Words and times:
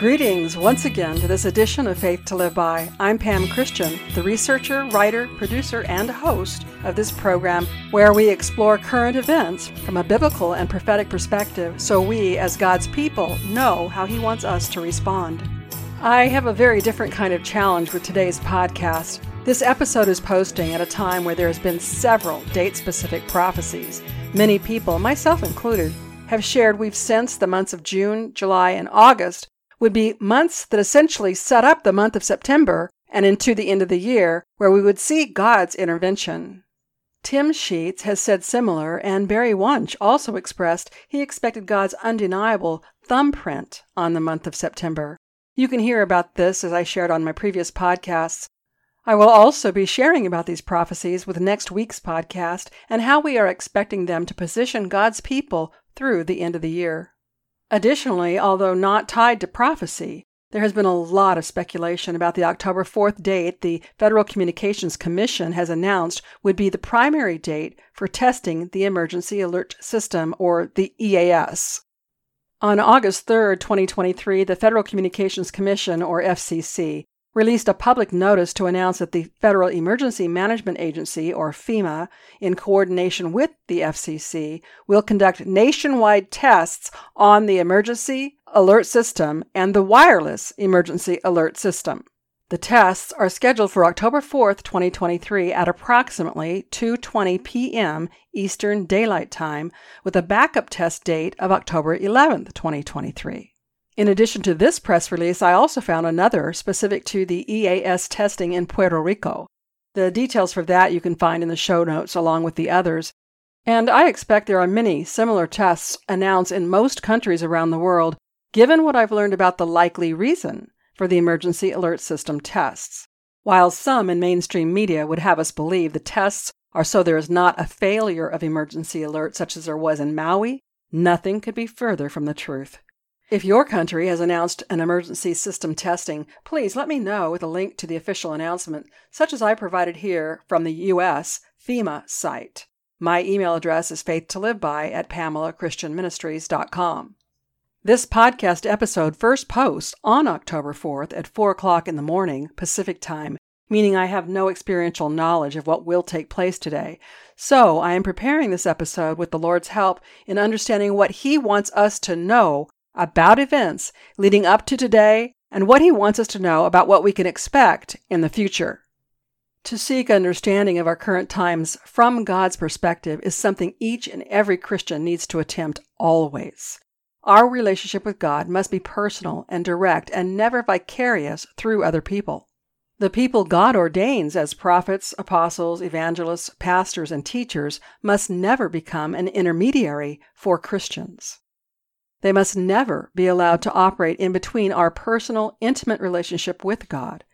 Greetings 0.00 0.56
once 0.56 0.86
again 0.86 1.16
to 1.16 1.28
this 1.28 1.44
edition 1.44 1.86
of 1.86 1.98
Faith 1.98 2.24
to 2.24 2.34
Live 2.34 2.54
By. 2.54 2.90
I'm 2.98 3.18
Pam 3.18 3.46
Christian, 3.48 3.98
the 4.14 4.22
researcher, 4.22 4.86
writer, 4.86 5.28
producer, 5.36 5.82
and 5.82 6.08
host 6.08 6.64
of 6.84 6.96
this 6.96 7.10
program 7.10 7.66
where 7.90 8.14
we 8.14 8.26
explore 8.26 8.78
current 8.78 9.14
events 9.14 9.68
from 9.68 9.98
a 9.98 10.02
biblical 10.02 10.54
and 10.54 10.70
prophetic 10.70 11.10
perspective 11.10 11.78
so 11.78 12.00
we, 12.00 12.38
as 12.38 12.56
God's 12.56 12.86
people, 12.86 13.36
know 13.48 13.88
how 13.88 14.06
He 14.06 14.18
wants 14.18 14.42
us 14.42 14.70
to 14.70 14.80
respond. 14.80 15.46
I 16.00 16.28
have 16.28 16.46
a 16.46 16.54
very 16.54 16.80
different 16.80 17.12
kind 17.12 17.34
of 17.34 17.44
challenge 17.44 17.92
with 17.92 18.02
today's 18.02 18.40
podcast. 18.40 19.20
This 19.44 19.60
episode 19.60 20.08
is 20.08 20.18
posting 20.18 20.72
at 20.72 20.80
a 20.80 20.86
time 20.86 21.24
where 21.24 21.34
there 21.34 21.48
has 21.48 21.58
been 21.58 21.78
several 21.78 22.40
date 22.54 22.74
specific 22.74 23.28
prophecies. 23.28 24.00
Many 24.32 24.58
people, 24.58 24.98
myself 24.98 25.42
included, 25.42 25.92
have 26.28 26.42
shared 26.42 26.78
we've 26.78 26.94
sensed 26.94 27.38
the 27.38 27.46
months 27.46 27.74
of 27.74 27.82
June, 27.82 28.32
July, 28.32 28.70
and 28.70 28.88
August 28.90 29.50
would 29.80 29.92
be 29.92 30.14
months 30.20 30.66
that 30.66 30.78
essentially 30.78 31.34
set 31.34 31.64
up 31.64 31.82
the 31.82 31.92
month 31.92 32.14
of 32.14 32.22
September 32.22 32.90
and 33.08 33.26
into 33.26 33.54
the 33.54 33.68
end 33.70 33.82
of 33.82 33.88
the 33.88 33.98
year, 33.98 34.44
where 34.58 34.70
we 34.70 34.80
would 34.80 34.98
see 34.98 35.24
God's 35.24 35.74
intervention. 35.74 36.62
Tim 37.22 37.52
Sheets 37.52 38.02
has 38.02 38.20
said 38.20 38.44
similar, 38.44 38.98
and 38.98 39.28
Barry 39.28 39.52
Wunsch 39.52 39.96
also 40.00 40.36
expressed 40.36 40.90
he 41.08 41.20
expected 41.20 41.66
God's 41.66 41.94
undeniable 42.02 42.84
thumbprint 43.04 43.82
on 43.96 44.14
the 44.14 44.20
month 44.20 44.46
of 44.46 44.54
September. 44.54 45.18
You 45.54 45.68
can 45.68 45.80
hear 45.80 46.00
about 46.00 46.36
this 46.36 46.64
as 46.64 46.72
I 46.72 46.82
shared 46.82 47.10
on 47.10 47.24
my 47.24 47.32
previous 47.32 47.70
podcasts. 47.70 48.46
I 49.04 49.14
will 49.14 49.28
also 49.28 49.72
be 49.72 49.86
sharing 49.86 50.26
about 50.26 50.46
these 50.46 50.60
prophecies 50.60 51.26
with 51.26 51.40
next 51.40 51.70
week's 51.70 52.00
podcast 52.00 52.68
and 52.88 53.02
how 53.02 53.20
we 53.20 53.36
are 53.36 53.48
expecting 53.48 54.06
them 54.06 54.24
to 54.26 54.34
position 54.34 54.88
God's 54.88 55.20
people 55.20 55.72
through 55.96 56.24
the 56.24 56.40
end 56.40 56.54
of 56.54 56.62
the 56.62 56.70
year. 56.70 57.12
Additionally, 57.70 58.38
although 58.38 58.74
not 58.74 59.08
tied 59.08 59.40
to 59.40 59.46
prophecy, 59.46 60.26
there 60.50 60.62
has 60.62 60.72
been 60.72 60.86
a 60.86 60.94
lot 60.94 61.38
of 61.38 61.44
speculation 61.44 62.16
about 62.16 62.34
the 62.34 62.42
October 62.42 62.82
4th 62.82 63.22
date 63.22 63.60
the 63.60 63.80
Federal 63.98 64.24
Communications 64.24 64.96
Commission 64.96 65.52
has 65.52 65.70
announced 65.70 66.22
would 66.42 66.56
be 66.56 66.68
the 66.68 66.78
primary 66.78 67.38
date 67.38 67.78
for 67.92 68.08
testing 68.08 68.68
the 68.68 68.84
Emergency 68.84 69.40
Alert 69.40 69.76
System, 69.80 70.34
or 70.38 70.72
the 70.74 70.92
EAS. 70.98 71.82
On 72.60 72.80
August 72.80 73.28
3, 73.28 73.56
2023, 73.56 74.42
the 74.42 74.56
Federal 74.56 74.82
Communications 74.82 75.52
Commission, 75.52 76.02
or 76.02 76.20
FCC, 76.20 77.04
released 77.34 77.68
a 77.68 77.74
public 77.74 78.12
notice 78.12 78.52
to 78.54 78.66
announce 78.66 78.98
that 78.98 79.12
the 79.12 79.30
Federal 79.40 79.68
Emergency 79.68 80.26
Management 80.26 80.80
Agency, 80.80 81.32
or 81.32 81.52
FEMA, 81.52 82.08
in 82.40 82.56
coordination 82.56 83.32
with 83.32 83.50
the 83.68 83.80
FCC, 83.80 84.62
will 84.86 85.02
conduct 85.02 85.46
nationwide 85.46 86.30
tests 86.30 86.90
on 87.16 87.46
the 87.46 87.58
emergency 87.58 88.38
alert 88.48 88.86
system 88.86 89.44
and 89.54 89.74
the 89.74 89.82
wireless 89.82 90.52
emergency 90.58 91.20
alert 91.24 91.56
system. 91.56 92.04
The 92.50 92.58
tests 92.58 93.12
are 93.12 93.28
scheduled 93.28 93.70
for 93.70 93.84
October 93.84 94.20
4th, 94.20 94.64
2023 94.64 95.52
at 95.52 95.68
approximately 95.68 96.66
2:20 96.72 97.44
p.m. 97.44 98.08
Eastern 98.34 98.86
Daylight 98.86 99.30
Time 99.30 99.70
with 100.02 100.16
a 100.16 100.22
backup 100.22 100.68
test 100.68 101.04
date 101.04 101.36
of 101.38 101.52
October 101.52 101.96
11th, 101.96 102.52
2023. 102.52 103.49
In 104.00 104.08
addition 104.08 104.40
to 104.44 104.54
this 104.54 104.78
press 104.78 105.12
release, 105.12 105.42
I 105.42 105.52
also 105.52 105.82
found 105.82 106.06
another 106.06 106.54
specific 106.54 107.04
to 107.04 107.26
the 107.26 107.44
EAS 107.52 108.08
testing 108.08 108.54
in 108.54 108.64
Puerto 108.64 108.98
Rico. 108.98 109.46
The 109.92 110.10
details 110.10 110.54
for 110.54 110.62
that 110.62 110.94
you 110.94 111.02
can 111.02 111.16
find 111.16 111.42
in 111.42 111.50
the 111.50 111.54
show 111.54 111.84
notes 111.84 112.14
along 112.14 112.42
with 112.44 112.54
the 112.54 112.70
others. 112.70 113.12
And 113.66 113.90
I 113.90 114.08
expect 114.08 114.46
there 114.46 114.58
are 114.58 114.66
many 114.66 115.04
similar 115.04 115.46
tests 115.46 115.98
announced 116.08 116.50
in 116.50 116.66
most 116.66 117.02
countries 117.02 117.42
around 117.42 117.72
the 117.72 117.78
world, 117.78 118.16
given 118.54 118.84
what 118.84 118.96
I've 118.96 119.12
learned 119.12 119.34
about 119.34 119.58
the 119.58 119.66
likely 119.66 120.14
reason 120.14 120.70
for 120.94 121.06
the 121.06 121.18
emergency 121.18 121.70
alert 121.70 122.00
system 122.00 122.40
tests. 122.40 123.06
While 123.42 123.70
some 123.70 124.08
in 124.08 124.18
mainstream 124.18 124.72
media 124.72 125.06
would 125.06 125.18
have 125.18 125.38
us 125.38 125.52
believe 125.52 125.92
the 125.92 126.00
tests 126.00 126.50
are 126.72 126.84
so 126.84 127.02
there 127.02 127.18
is 127.18 127.28
not 127.28 127.60
a 127.60 127.66
failure 127.66 128.28
of 128.28 128.42
emergency 128.42 129.02
alert 129.02 129.36
such 129.36 129.58
as 129.58 129.66
there 129.66 129.76
was 129.76 130.00
in 130.00 130.14
Maui, 130.14 130.62
nothing 130.90 131.42
could 131.42 131.54
be 131.54 131.66
further 131.66 132.08
from 132.08 132.24
the 132.24 132.32
truth. 132.32 132.78
If 133.30 133.44
your 133.44 133.64
country 133.64 134.08
has 134.08 134.18
announced 134.18 134.64
an 134.70 134.80
emergency 134.80 135.34
system 135.34 135.76
testing, 135.76 136.26
please 136.44 136.74
let 136.74 136.88
me 136.88 136.98
know 136.98 137.30
with 137.30 137.44
a 137.44 137.46
link 137.46 137.76
to 137.76 137.86
the 137.86 137.94
official 137.94 138.32
announcement, 138.32 138.86
such 139.12 139.32
as 139.32 139.40
I 139.40 139.54
provided 139.54 139.98
here 139.98 140.42
from 140.48 140.64
the 140.64 140.72
U.S. 140.72 141.38
FEMA 141.64 142.10
site. 142.10 142.66
My 142.98 143.22
email 143.22 143.54
address 143.54 143.92
is 143.92 144.02
faithtoliveby 144.02 144.92
at 144.92 145.08
pamelachristianministries.com. 145.08 147.14
This 147.84 148.04
podcast 148.04 148.68
episode 148.68 149.16
first 149.16 149.48
posts 149.48 149.94
on 150.02 150.26
October 150.26 150.72
4th 150.72 151.16
at 151.16 151.28
4 151.28 151.52
o'clock 151.52 151.86
in 151.86 151.94
the 151.94 152.02
morning 152.02 152.48
Pacific 152.56 153.00
Time, 153.00 153.38
meaning 153.68 153.94
I 153.94 154.06
have 154.06 154.28
no 154.28 154.48
experiential 154.48 155.08
knowledge 155.08 155.54
of 155.54 155.68
what 155.68 155.86
will 155.86 156.02
take 156.02 156.30
place 156.30 156.58
today. 156.58 156.98
So 157.36 157.78
I 157.78 157.92
am 157.92 158.02
preparing 158.02 158.50
this 158.50 158.66
episode 158.66 159.18
with 159.18 159.30
the 159.30 159.38
Lord's 159.38 159.68
help 159.68 160.00
in 160.26 160.36
understanding 160.36 160.94
what 160.94 161.12
He 161.12 161.38
wants 161.38 161.70
us 161.74 162.00
to 162.00 162.16
know 162.16 162.66
about 162.94 163.38
events 163.38 163.92
leading 164.18 164.46
up 164.46 164.66
to 164.66 164.76
today 164.76 165.34
and 165.50 165.66
what 165.66 165.82
he 165.82 165.90
wants 165.90 166.18
us 166.18 166.28
to 166.28 166.38
know 166.38 166.64
about 166.64 166.88
what 166.88 167.02
we 167.02 167.12
can 167.12 167.26
expect 167.26 167.96
in 168.08 168.20
the 168.20 168.28
future. 168.28 168.80
To 169.64 169.76
seek 169.76 170.10
understanding 170.10 170.78
of 170.78 170.86
our 170.86 170.96
current 170.96 171.28
times 171.28 171.76
from 171.84 172.24
God's 172.24 172.56
perspective 172.56 173.20
is 173.22 173.34
something 173.34 173.74
each 173.78 174.08
and 174.08 174.22
every 174.24 174.56
Christian 174.56 175.04
needs 175.04 175.26
to 175.28 175.38
attempt 175.38 175.80
always. 175.98 176.80
Our 177.24 177.46
relationship 177.46 178.06
with 178.06 178.18
God 178.18 178.48
must 178.48 178.70
be 178.70 178.78
personal 178.78 179.44
and 179.48 179.64
direct 179.64 180.10
and 180.14 180.36
never 180.36 180.62
vicarious 180.62 181.46
through 181.56 181.84
other 181.84 182.00
people. 182.00 182.48
The 182.98 183.10
people 183.10 183.44
God 183.44 183.76
ordains 183.76 184.34
as 184.36 184.54
prophets, 184.54 185.14
apostles, 185.18 185.82
evangelists, 185.82 186.50
pastors, 186.58 187.12
and 187.12 187.24
teachers 187.24 187.80
must 188.02 188.30
never 188.30 188.68
become 188.68 189.14
an 189.14 189.28
intermediary 189.28 190.20
for 190.34 190.58
Christians. 190.58 191.38
They 192.22 192.32
must 192.32 192.56
never 192.56 193.10
be 193.14 193.26
allowed 193.26 193.62
to 193.62 193.72
operate 193.72 194.18
in 194.18 194.32
between 194.32 194.72
our 194.72 194.90
personal, 194.90 195.56
intimate 195.60 196.00
relationship 196.00 196.64
with 196.64 196.88
God. 196.88 197.24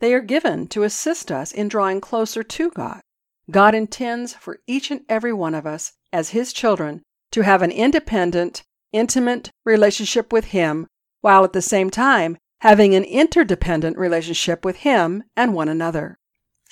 They 0.00 0.12
are 0.14 0.20
given 0.20 0.66
to 0.68 0.82
assist 0.82 1.30
us 1.30 1.52
in 1.52 1.68
drawing 1.68 2.00
closer 2.00 2.42
to 2.42 2.70
God. 2.70 3.02
God 3.50 3.74
intends 3.74 4.34
for 4.34 4.58
each 4.66 4.90
and 4.90 5.02
every 5.08 5.32
one 5.32 5.54
of 5.54 5.66
us, 5.66 5.92
as 6.12 6.30
His 6.30 6.52
children, 6.52 7.02
to 7.30 7.42
have 7.42 7.62
an 7.62 7.70
independent, 7.70 8.62
intimate 8.92 9.50
relationship 9.64 10.32
with 10.32 10.46
Him, 10.46 10.88
while 11.20 11.44
at 11.44 11.52
the 11.52 11.62
same 11.62 11.90
time 11.90 12.36
having 12.60 12.94
an 12.94 13.04
interdependent 13.04 13.96
relationship 13.96 14.64
with 14.64 14.76
Him 14.76 15.22
and 15.36 15.54
one 15.54 15.68
another. 15.68 16.18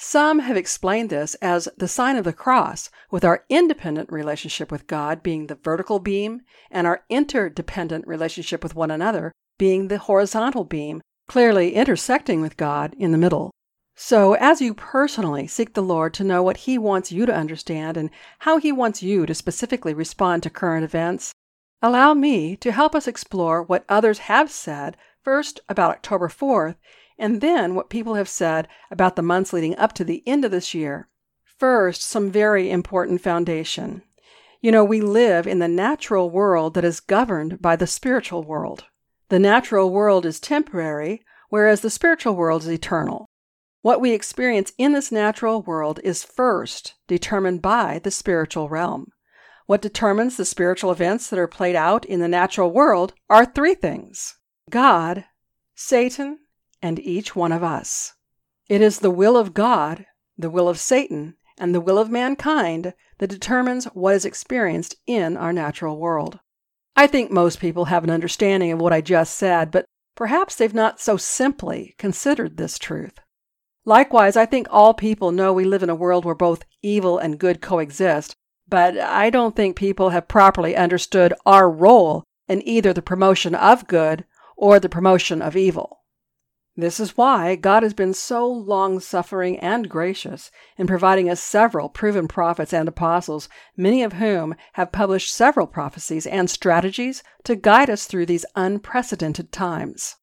Some 0.02 0.38
have 0.38 0.56
explained 0.56 1.10
this 1.10 1.34
as 1.42 1.68
the 1.76 1.86
sign 1.86 2.16
of 2.16 2.24
the 2.24 2.32
cross, 2.32 2.88
with 3.10 3.22
our 3.22 3.44
independent 3.50 4.10
relationship 4.10 4.72
with 4.72 4.86
God 4.86 5.22
being 5.22 5.46
the 5.46 5.56
vertical 5.56 5.98
beam 5.98 6.40
and 6.70 6.86
our 6.86 7.04
interdependent 7.10 8.06
relationship 8.06 8.62
with 8.62 8.74
one 8.74 8.90
another 8.90 9.30
being 9.58 9.88
the 9.88 9.98
horizontal 9.98 10.64
beam, 10.64 11.02
clearly 11.28 11.74
intersecting 11.74 12.40
with 12.40 12.56
God 12.56 12.94
in 12.98 13.12
the 13.12 13.18
middle. 13.18 13.50
So, 13.94 14.32
as 14.36 14.62
you 14.62 14.72
personally 14.72 15.46
seek 15.46 15.74
the 15.74 15.82
Lord 15.82 16.14
to 16.14 16.24
know 16.24 16.42
what 16.42 16.64
He 16.64 16.78
wants 16.78 17.12
you 17.12 17.26
to 17.26 17.34
understand 17.34 17.98
and 17.98 18.08
how 18.38 18.56
He 18.56 18.72
wants 18.72 19.02
you 19.02 19.26
to 19.26 19.34
specifically 19.34 19.92
respond 19.92 20.42
to 20.44 20.50
current 20.50 20.82
events, 20.82 21.34
allow 21.82 22.14
me 22.14 22.56
to 22.56 22.72
help 22.72 22.94
us 22.94 23.06
explore 23.06 23.62
what 23.62 23.84
others 23.86 24.20
have 24.20 24.50
said 24.50 24.96
first 25.22 25.60
about 25.68 25.90
October 25.90 26.28
4th 26.28 26.76
and 27.20 27.42
then 27.42 27.74
what 27.74 27.90
people 27.90 28.14
have 28.14 28.28
said 28.28 28.66
about 28.90 29.14
the 29.14 29.22
months 29.22 29.52
leading 29.52 29.76
up 29.76 29.92
to 29.92 30.04
the 30.04 30.26
end 30.26 30.44
of 30.44 30.50
this 30.50 30.74
year. 30.74 31.06
First, 31.44 32.02
some 32.02 32.30
very 32.30 32.70
important 32.70 33.20
foundation. 33.20 34.02
You 34.62 34.72
know, 34.72 34.84
we 34.84 35.02
live 35.02 35.46
in 35.46 35.58
the 35.58 35.68
natural 35.68 36.30
world 36.30 36.72
that 36.74 36.84
is 36.84 36.98
governed 36.98 37.60
by 37.60 37.76
the 37.76 37.86
spiritual 37.86 38.42
world. 38.42 38.86
The 39.28 39.38
natural 39.38 39.90
world 39.90 40.24
is 40.24 40.40
temporary, 40.40 41.22
whereas 41.50 41.82
the 41.82 41.90
spiritual 41.90 42.34
world 42.34 42.62
is 42.62 42.70
eternal. 42.70 43.26
What 43.82 44.00
we 44.00 44.12
experience 44.12 44.72
in 44.78 44.92
this 44.92 45.12
natural 45.12 45.62
world 45.62 46.00
is 46.02 46.24
first 46.24 46.94
determined 47.06 47.60
by 47.60 48.00
the 48.02 48.10
spiritual 48.10 48.70
realm. 48.70 49.12
What 49.66 49.82
determines 49.82 50.36
the 50.36 50.44
spiritual 50.46 50.90
events 50.90 51.28
that 51.28 51.38
are 51.38 51.46
played 51.46 51.76
out 51.76 52.06
in 52.06 52.20
the 52.20 52.28
natural 52.28 52.70
world 52.70 53.12
are 53.28 53.44
three 53.44 53.74
things 53.74 54.38
God, 54.70 55.26
Satan, 55.74 56.38
and 56.82 56.98
each 56.98 57.36
one 57.36 57.52
of 57.52 57.62
us. 57.62 58.14
It 58.68 58.80
is 58.80 59.00
the 59.00 59.10
will 59.10 59.36
of 59.36 59.54
God, 59.54 60.06
the 60.38 60.50
will 60.50 60.68
of 60.68 60.78
Satan, 60.78 61.34
and 61.58 61.74
the 61.74 61.80
will 61.80 61.98
of 61.98 62.10
mankind 62.10 62.94
that 63.18 63.30
determines 63.30 63.84
what 63.86 64.14
is 64.14 64.24
experienced 64.24 64.94
in 65.06 65.36
our 65.36 65.52
natural 65.52 65.98
world. 65.98 66.40
I 66.96 67.06
think 67.06 67.30
most 67.30 67.60
people 67.60 67.86
have 67.86 68.04
an 68.04 68.10
understanding 68.10 68.72
of 68.72 68.80
what 68.80 68.92
I 68.92 69.00
just 69.00 69.34
said, 69.34 69.70
but 69.70 69.84
perhaps 70.14 70.54
they've 70.54 70.74
not 70.74 71.00
so 71.00 71.16
simply 71.16 71.94
considered 71.98 72.56
this 72.56 72.78
truth. 72.78 73.18
Likewise, 73.84 74.36
I 74.36 74.46
think 74.46 74.66
all 74.70 74.94
people 74.94 75.32
know 75.32 75.52
we 75.52 75.64
live 75.64 75.82
in 75.82 75.90
a 75.90 75.94
world 75.94 76.24
where 76.24 76.34
both 76.34 76.64
evil 76.82 77.18
and 77.18 77.38
good 77.38 77.60
coexist, 77.60 78.34
but 78.68 78.98
I 78.98 79.30
don't 79.30 79.56
think 79.56 79.76
people 79.76 80.10
have 80.10 80.28
properly 80.28 80.76
understood 80.76 81.34
our 81.44 81.70
role 81.70 82.24
in 82.48 82.66
either 82.66 82.92
the 82.92 83.02
promotion 83.02 83.54
of 83.54 83.86
good 83.86 84.24
or 84.56 84.78
the 84.78 84.88
promotion 84.88 85.40
of 85.40 85.56
evil. 85.56 85.99
This 86.76 87.00
is 87.00 87.16
why 87.16 87.56
God 87.56 87.82
has 87.82 87.94
been 87.94 88.14
so 88.14 88.46
long 88.46 89.00
suffering 89.00 89.58
and 89.58 89.88
gracious 89.88 90.52
in 90.78 90.86
providing 90.86 91.28
us 91.28 91.40
several 91.40 91.88
proven 91.88 92.28
prophets 92.28 92.72
and 92.72 92.88
apostles, 92.88 93.48
many 93.76 94.04
of 94.04 94.14
whom 94.14 94.54
have 94.74 94.92
published 94.92 95.34
several 95.34 95.66
prophecies 95.66 96.26
and 96.28 96.48
strategies 96.48 97.24
to 97.42 97.56
guide 97.56 97.90
us 97.90 98.06
through 98.06 98.26
these 98.26 98.46
unprecedented 98.54 99.50
times. 99.50 100.16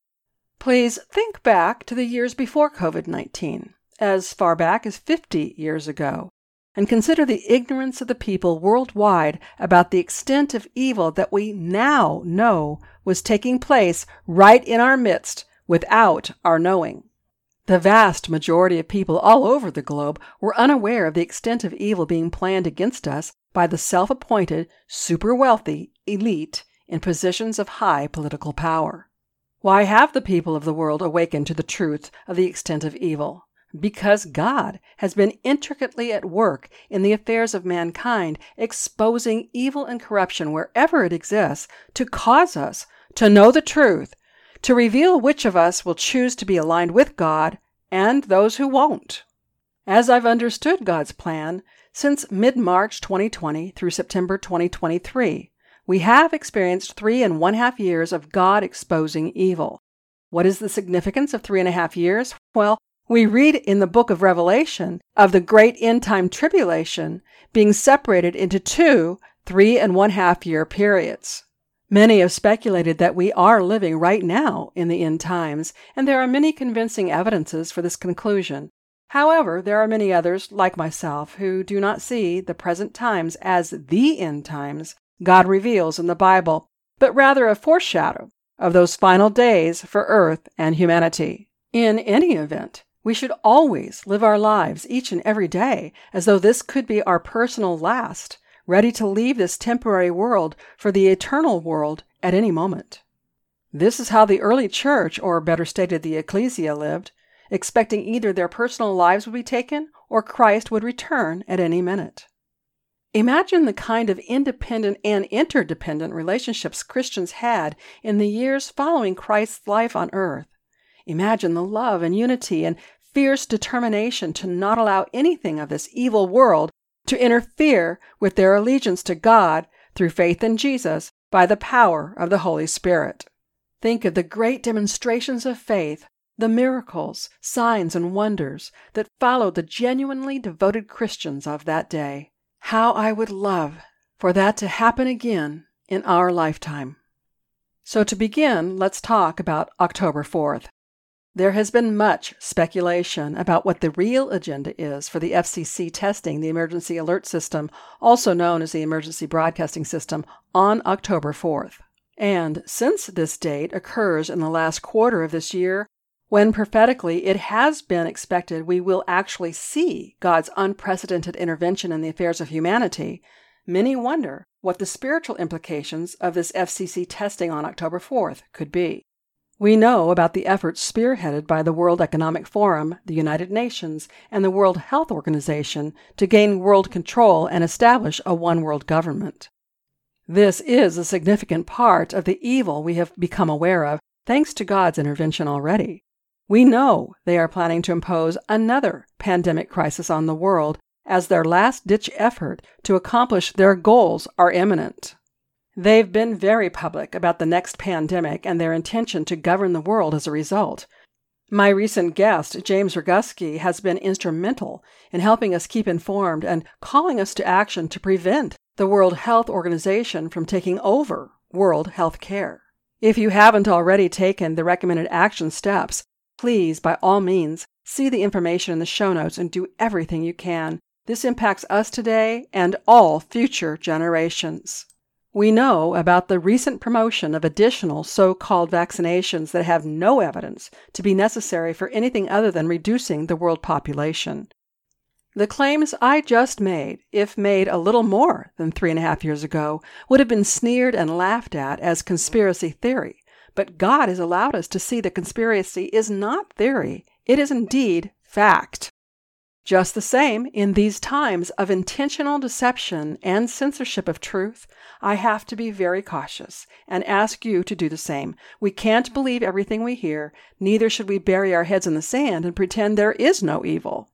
Please 0.58 0.98
think 1.12 1.44
back 1.44 1.86
to 1.86 1.94
the 1.94 2.06
years 2.06 2.34
before 2.34 2.72
COVID 2.72 3.08
19, 3.08 3.74
as 4.00 4.34
far 4.34 4.56
back 4.56 4.86
as 4.86 4.98
50 4.98 5.54
years 5.58 5.88
ago, 5.90 6.30
and 6.76 6.88
consider 6.88 7.26
the 7.26 7.44
ignorance 7.52 8.00
of 8.00 8.08
the 8.08 8.16
people 8.16 8.60
worldwide 8.60 9.38
about 9.60 9.92
the 9.92 10.00
extent 10.00 10.54
of 10.54 10.68
evil 10.76 11.12
that 11.12 11.32
we 11.32 11.52
now 11.52 12.22
know 12.26 12.80
was 13.04 13.22
taking 13.22 13.60
place 13.60 14.06
right 14.26 14.64
in 14.64 14.80
our 14.80 14.96
midst 14.96 15.44
without 15.68 16.32
our 16.44 16.58
knowing. 16.58 17.04
The 17.68 17.80
vast 17.80 18.30
majority 18.30 18.80
of 18.80 18.88
people 18.88 19.20
all 19.20 19.46
over 19.46 19.70
the 19.70 19.82
globe 19.82 20.22
were 20.40 20.58
unaware 20.58 21.06
of 21.06 21.16
the 21.16 21.22
extent 21.22 21.66
of 21.66 21.74
evil 21.74 22.06
being 22.06 22.32
planned 22.32 22.66
against 22.66 23.08
us 23.08 23.34
by 23.52 23.68
the 23.68 23.78
self 23.78 24.10
appointed, 24.10 24.70
super 24.88 25.36
wealthy 25.36 25.92
elite 26.06 26.64
in 26.88 27.02
positions 27.02 27.60
of 27.60 27.68
high 27.68 28.08
political 28.08 28.54
power. 28.54 29.10
Why 29.60 29.84
have 29.84 30.14
the 30.14 30.22
people 30.22 30.56
of 30.56 30.64
the 30.64 30.74
world 30.74 31.02
awakened 31.02 31.48
to 31.48 31.54
the 31.54 31.64
truth 31.64 32.10
of 32.26 32.38
the 32.38 32.46
extent 32.46 32.86
of 32.86 32.96
evil? 32.96 33.48
Because 33.78 34.24
God 34.24 34.80
has 34.98 35.14
been 35.14 35.38
intricately 35.44 36.14
at 36.14 36.24
work 36.24 36.70
in 36.90 37.02
the 37.02 37.12
affairs 37.12 37.54
of 37.54 37.66
mankind, 37.66 38.40
exposing 38.56 39.50
evil 39.52 39.84
and 39.84 40.00
corruption 40.00 40.54
wherever 40.54 41.04
it 41.04 41.12
exists 41.12 41.68
to 41.96 42.06
cause 42.06 42.56
us 42.56 42.86
to 43.16 43.30
know 43.30 43.52
the 43.52 43.62
truth 43.62 44.14
to 44.68 44.76
reveal 44.76 45.18
which 45.18 45.46
of 45.46 45.56
us 45.56 45.86
will 45.86 45.96
choose 45.96 46.36
to 46.36 46.44
be 46.44 46.58
aligned 46.58 46.92
with 46.92 47.16
God 47.16 47.58
and 47.90 48.26
those 48.26 48.58
who 48.58 48.68
won't. 48.68 49.24
As 49.88 50.10
I've 50.10 50.26
understood 50.26 50.84
God's 50.84 51.14
plan, 51.14 51.64
since 51.94 52.30
mid 52.30 52.58
March 52.58 53.00
2020 53.00 53.72
through 53.72 53.92
September 53.92 54.38
2023, 54.38 55.52
we 55.86 56.00
have 56.00 56.34
experienced 56.34 56.96
three 56.96 57.24
and 57.24 57.40
one 57.40 57.54
half 57.54 57.80
years 57.80 58.12
of 58.12 58.34
God 58.34 58.62
exposing 58.62 59.32
evil. 59.32 59.80
What 60.32 60.46
is 60.46 60.60
the 60.60 60.68
significance 60.68 61.34
of 61.34 61.44
three 61.44 61.62
and 61.62 61.70
a 61.70 61.72
half 61.72 61.96
years? 61.96 62.36
Well, 62.54 62.78
we 63.08 63.26
read 63.26 63.56
in 63.56 63.80
the 63.80 63.88
book 63.88 64.10
of 64.10 64.22
Revelation 64.22 65.00
of 65.16 65.32
the 65.32 65.40
great 65.40 65.78
end 65.80 66.04
time 66.04 66.28
tribulation 66.28 67.22
being 67.54 67.72
separated 67.72 68.36
into 68.36 68.60
two 68.60 69.18
three 69.46 69.80
and 69.80 69.96
one 69.96 70.10
half 70.10 70.46
year 70.46 70.66
periods. 70.66 71.46
Many 71.90 72.20
have 72.20 72.34
speculated 72.34 72.98
that 72.98 73.16
we 73.16 73.32
are 73.34 73.64
living 73.64 73.98
right 73.98 74.22
now 74.22 74.72
in 74.76 74.90
the 74.90 75.04
end 75.04 75.22
times, 75.22 75.74
and 75.96 76.06
there 76.06 76.20
are 76.20 76.28
many 76.28 76.52
convincing 76.52 77.10
evidences 77.10 77.72
for 77.72 77.82
this 77.82 77.96
conclusion. 77.96 78.72
However, 79.12 79.62
there 79.62 79.80
are 79.80 79.88
many 79.88 80.12
others, 80.12 80.52
like 80.52 80.76
myself, 80.76 81.36
who 81.36 81.64
do 81.64 81.80
not 81.80 82.02
see 82.02 82.42
the 82.42 82.54
present 82.54 82.94
times 82.94 83.36
as 83.42 83.70
the 83.70 84.20
end 84.20 84.44
times 84.44 84.96
God 85.24 85.48
reveals 85.48 85.98
in 85.98 86.08
the 86.08 86.16
Bible, 86.16 86.70
but 87.00 87.16
rather 87.16 87.48
a 87.48 87.56
foreshadow 87.56 88.30
of 88.60 88.74
those 88.74 88.98
final 88.98 89.30
days 89.30 89.82
for 89.82 90.04
earth 90.10 90.50
and 90.58 90.76
humanity. 90.76 91.48
In 91.72 92.00
any 92.00 92.34
event, 92.34 92.84
we 93.02 93.14
should 93.14 93.32
always 93.46 94.06
live 94.06 94.26
our 94.26 94.38
lives 94.38 94.86
each 94.90 95.14
and 95.14 95.22
every 95.24 95.48
day 95.48 95.94
as 96.12 96.26
though 96.26 96.40
this 96.40 96.62
could 96.62 96.86
be 96.86 97.02
our 97.04 97.20
personal 97.20 97.78
last 97.78 98.40
ready 98.68 98.92
to 98.92 99.08
leave 99.08 99.38
this 99.38 99.58
temporary 99.58 100.12
world 100.12 100.56
for 100.78 100.92
the 100.92 101.08
eternal 101.08 101.62
world 101.62 102.04
at 102.22 102.34
any 102.34 102.52
moment. 102.52 103.02
This 103.74 104.00
is 104.00 104.10
how 104.10 104.26
the 104.26 104.42
early 104.42 104.68
church, 104.68 105.20
or 105.20 105.42
better 105.42 105.66
stated, 105.66 106.04
the 106.04 106.18
ecclesia, 106.18 106.76
lived, 106.76 107.12
expecting 107.50 108.02
either 108.04 108.34
their 108.34 108.48
personal 108.48 108.94
lives 108.94 109.26
would 109.26 109.34
be 109.34 109.44
taken 109.44 109.90
or 110.10 110.22
Christ 110.22 110.70
would 110.70 110.84
return 110.84 111.44
at 111.48 111.60
any 111.60 111.82
minute. 111.82 112.28
Imagine 113.14 113.66
the 113.66 113.74
kind 113.74 114.10
of 114.10 114.20
independent 114.20 114.98
and 115.04 115.26
interdependent 115.26 116.14
relationships 116.14 116.84
Christians 116.84 117.32
had 117.32 117.76
in 118.04 118.18
the 118.18 118.28
years 118.28 118.70
following 118.70 119.16
Christ's 119.16 119.68
life 119.68 119.96
on 119.96 120.10
earth. 120.14 120.48
Imagine 121.06 121.54
the 121.54 121.64
love 121.64 122.04
and 122.04 122.16
unity 122.16 122.66
and 122.66 122.76
fierce 123.14 123.46
determination 123.46 124.34
to 124.34 124.48
not 124.48 124.78
allow 124.78 125.06
anything 125.14 125.60
of 125.60 125.70
this 125.70 125.90
evil 125.94 126.28
world 126.28 126.70
to 127.08 127.24
interfere 127.24 128.00
with 128.20 128.36
their 128.36 128.56
allegiance 128.56 129.04
to 129.04 129.16
God 129.16 129.68
through 129.96 130.10
faith 130.12 130.44
in 130.44 130.58
Jesus 130.58 131.12
by 131.32 131.46
the 131.46 131.58
power 131.58 132.14
of 132.18 132.30
the 132.30 132.40
Holy 132.40 132.68
Spirit. 132.68 133.26
Think 133.82 134.06
of 134.06 134.14
the 134.14 134.24
great 134.24 134.64
demonstrations 134.64 135.46
of 135.46 135.58
faith, 135.58 136.06
the 136.38 136.48
miracles, 136.48 137.30
signs, 137.42 137.96
and 137.96 138.14
wonders 138.14 138.72
that 138.94 139.10
followed 139.20 139.56
the 139.56 139.64
genuinely 139.64 140.40
devoted 140.40 140.88
Christians 140.88 141.48
of 141.48 141.66
that 141.66 141.90
day. 141.90 142.32
How 142.60 142.94
I 142.94 143.12
would 143.12 143.30
love 143.30 143.78
for 144.20 144.34
that 144.34 144.58
to 144.58 144.68
happen 144.68 145.08
again 145.08 145.66
in 145.88 146.04
our 146.04 146.32
lifetime. 146.32 146.98
So, 147.84 148.04
to 148.04 148.16
begin, 148.16 148.78
let's 148.78 149.00
talk 149.00 149.40
about 149.40 149.70
October 149.80 150.24
4th. 150.24 150.66
There 151.38 151.52
has 151.52 151.70
been 151.70 151.96
much 151.96 152.34
speculation 152.40 153.38
about 153.38 153.64
what 153.64 153.82
the 153.82 153.92
real 153.92 154.32
agenda 154.32 154.74
is 154.82 155.08
for 155.08 155.20
the 155.20 155.34
FCC 155.34 155.92
testing 155.94 156.42
the 156.42 156.50
Emergency 156.50 156.98
Alert 156.98 157.28
System, 157.28 157.70
also 158.02 158.34
known 158.34 158.64
as 158.64 158.72
the 158.72 158.82
Emergency 158.82 159.28
Broadcasting 159.28 159.86
System, 159.86 160.26
on 160.56 160.82
October 160.84 161.34
4th. 161.34 161.74
And 162.18 162.64
since 162.66 163.06
this 163.06 163.38
date 163.38 163.72
occurs 163.72 164.32
in 164.32 164.40
the 164.40 164.50
last 164.50 164.82
quarter 164.82 165.22
of 165.22 165.30
this 165.30 165.54
year, 165.54 165.86
when 166.30 166.52
prophetically 166.52 167.28
it 167.28 167.36
has 167.38 167.84
been 167.84 168.08
expected 168.08 168.64
we 168.64 168.82
will 168.82 169.04
actually 169.08 169.52
see 169.52 170.16
God's 170.20 170.50
unprecedented 170.58 171.36
intervention 171.36 171.92
in 171.92 172.02
the 172.02 172.10
affairs 172.10 172.42
of 172.42 172.50
humanity, 172.50 173.22
many 173.68 173.96
wonder 173.96 174.44
what 174.62 174.80
the 174.80 174.88
spiritual 174.88 175.36
implications 175.36 176.16
of 176.16 176.34
this 176.34 176.52
FCC 176.54 177.06
testing 177.08 177.52
on 177.52 177.64
October 177.64 178.00
4th 178.00 178.42
could 178.54 178.72
be. 178.72 179.04
We 179.60 179.76
know 179.76 180.12
about 180.12 180.34
the 180.34 180.46
efforts 180.46 180.92
spearheaded 180.92 181.48
by 181.48 181.64
the 181.64 181.74
World 181.74 182.00
Economic 182.00 182.46
Forum, 182.46 183.00
the 183.08 183.16
United 183.16 183.50
Nations, 183.50 184.08
and 184.30 184.46
the 184.46 184.52
World 184.52 184.78
Health 184.78 185.12
Organization 185.12 185.96
to 186.18 186.28
gain 186.28 186.60
world 186.60 186.92
control 186.92 187.48
and 187.48 187.64
establish 187.64 188.22
a 188.24 188.36
one 188.36 188.62
world 188.62 188.86
government. 188.86 189.50
This 190.28 190.62
is 190.62 190.98
a 190.98 191.06
significant 191.06 191.66
part 191.66 192.14
of 192.14 192.26
the 192.26 192.38
evil 192.48 192.84
we 192.84 192.96
have 192.96 193.16
become 193.18 193.50
aware 193.50 193.84
of, 193.84 194.00
thanks 194.28 194.54
to 194.54 194.64
God's 194.64 195.00
intervention 195.00 195.48
already. 195.48 196.04
We 196.48 196.64
know 196.64 197.14
they 197.26 197.40
are 197.40 197.48
planning 197.48 197.82
to 197.84 197.92
impose 197.92 198.38
another 198.48 199.08
pandemic 199.18 199.72
crisis 199.72 200.12
on 200.12 200.28
the 200.28 200.36
world 200.36 200.78
as 201.04 201.28
their 201.28 201.44
last 201.44 201.88
ditch 201.88 202.12
effort 202.16 202.62
to 202.84 202.96
accomplish 202.96 203.54
their 203.54 203.74
goals 203.74 204.28
are 204.38 204.52
imminent. 204.52 205.16
They've 205.80 206.12
been 206.12 206.36
very 206.36 206.72
public 206.72 207.14
about 207.14 207.38
the 207.38 207.46
next 207.46 207.78
pandemic 207.78 208.48
and 208.48 208.60
their 208.60 208.74
intention 208.74 209.26
to 209.26 209.36
govern 209.36 209.74
the 209.74 209.80
world 209.80 210.16
as 210.16 210.26
a 210.26 210.32
result. 210.32 210.88
My 211.52 211.70
recent 211.70 212.16
guest, 212.16 212.64
James 212.64 212.96
Roguski, 212.96 213.60
has 213.60 213.80
been 213.80 214.00
instrumental 214.00 214.84
in 215.12 215.20
helping 215.20 215.54
us 215.54 215.68
keep 215.68 215.88
informed 215.88 216.44
and 216.44 216.66
calling 216.82 217.20
us 217.20 217.36
to 217.36 217.46
action 217.46 217.88
to 217.90 218.00
prevent 218.00 218.56
the 218.78 218.88
World 218.88 219.18
Health 219.18 219.52
Organization 219.52 220.30
from 220.30 220.48
taking 220.48 220.80
over 220.80 221.30
world 221.54 221.90
health 221.92 222.20
care. 222.20 222.64
If 223.00 223.20
you 223.20 223.30
haven't 223.30 223.68
already 223.68 224.10
taken 224.10 224.56
the 224.56 224.64
recommended 224.64 225.08
action 225.12 225.52
steps, 225.52 226.04
please, 226.40 226.80
by 226.80 226.98
all 227.04 227.22
means, 227.22 227.68
see 227.86 228.10
the 228.10 228.24
information 228.24 228.74
in 228.74 228.80
the 228.80 228.88
show 228.88 229.14
notes 229.14 229.38
and 229.38 229.52
do 229.52 229.68
everything 229.78 230.24
you 230.24 230.34
can. 230.34 230.80
This 231.06 231.24
impacts 231.24 231.66
us 231.70 231.92
today 231.92 232.48
and 232.52 232.76
all 232.88 233.20
future 233.20 233.78
generations. 233.78 234.88
We 235.38 235.52
know 235.52 235.94
about 235.94 236.30
the 236.30 236.40
recent 236.40 236.82
promotion 236.82 237.36
of 237.36 237.46
additional 237.46 238.04
so 238.04 238.34
called 238.34 238.72
vaccinations 238.72 239.52
that 239.52 239.66
have 239.66 239.86
no 239.86 240.20
evidence 240.20 240.72
to 240.94 241.04
be 241.04 241.14
necessary 241.14 241.74
for 241.74 241.90
anything 241.90 242.28
other 242.28 242.50
than 242.50 242.68
reducing 242.68 243.28
the 243.28 243.36
world 243.36 243.62
population. 243.62 244.48
The 245.36 245.46
claims 245.46 245.94
I 246.02 246.22
just 246.22 246.60
made, 246.60 247.02
if 247.12 247.38
made 247.38 247.68
a 247.68 247.78
little 247.78 248.02
more 248.02 248.52
than 248.58 248.72
three 248.72 248.90
and 248.90 248.98
a 248.98 249.04
half 249.04 249.24
years 249.24 249.44
ago, 249.44 249.80
would 250.10 250.20
have 250.20 250.28
been 250.28 250.44
sneered 250.44 250.96
and 250.96 251.20
laughed 251.20 251.54
at 251.54 251.80
as 251.82 252.02
conspiracy 252.02 252.72
theory. 252.72 253.20
But 253.54 253.78
God 253.78 254.10
has 254.10 254.18
allowed 254.18 254.56
us 254.56 254.68
to 254.70 254.80
see 254.80 255.02
that 255.02 255.14
conspiracy 255.14 255.86
is 255.94 256.10
not 256.10 256.52
theory, 256.54 257.06
it 257.28 257.38
is 257.38 257.52
indeed 257.52 258.10
fact. 258.24 258.92
Just 259.68 259.96
the 259.96 260.02
same, 260.02 260.46
in 260.54 260.76
these 260.76 260.98
times 260.98 261.50
of 261.58 261.70
intentional 261.70 262.40
deception 262.40 263.18
and 263.22 263.50
censorship 263.50 264.08
of 264.08 264.22
truth, 264.22 264.66
I 265.02 265.16
have 265.16 265.46
to 265.48 265.58
be 265.58 265.72
very 265.72 266.02
cautious 266.02 266.66
and 266.88 267.04
ask 267.04 267.44
you 267.44 267.66
to 267.66 267.76
do 267.76 267.90
the 267.90 267.98
same. 267.98 268.38
We 268.62 268.72
can't 268.72 269.14
believe 269.14 269.44
everything 269.44 269.84
we 269.84 269.96
hear, 269.96 270.32
neither 270.58 270.90
should 270.90 271.10
we 271.10 271.18
bury 271.18 271.54
our 271.54 271.66
heads 271.66 271.86
in 271.86 271.96
the 271.96 272.02
sand 272.02 272.46
and 272.46 272.56
pretend 272.56 272.98
there 272.98 273.12
is 273.12 273.44
no 273.44 273.66
evil. 273.66 274.10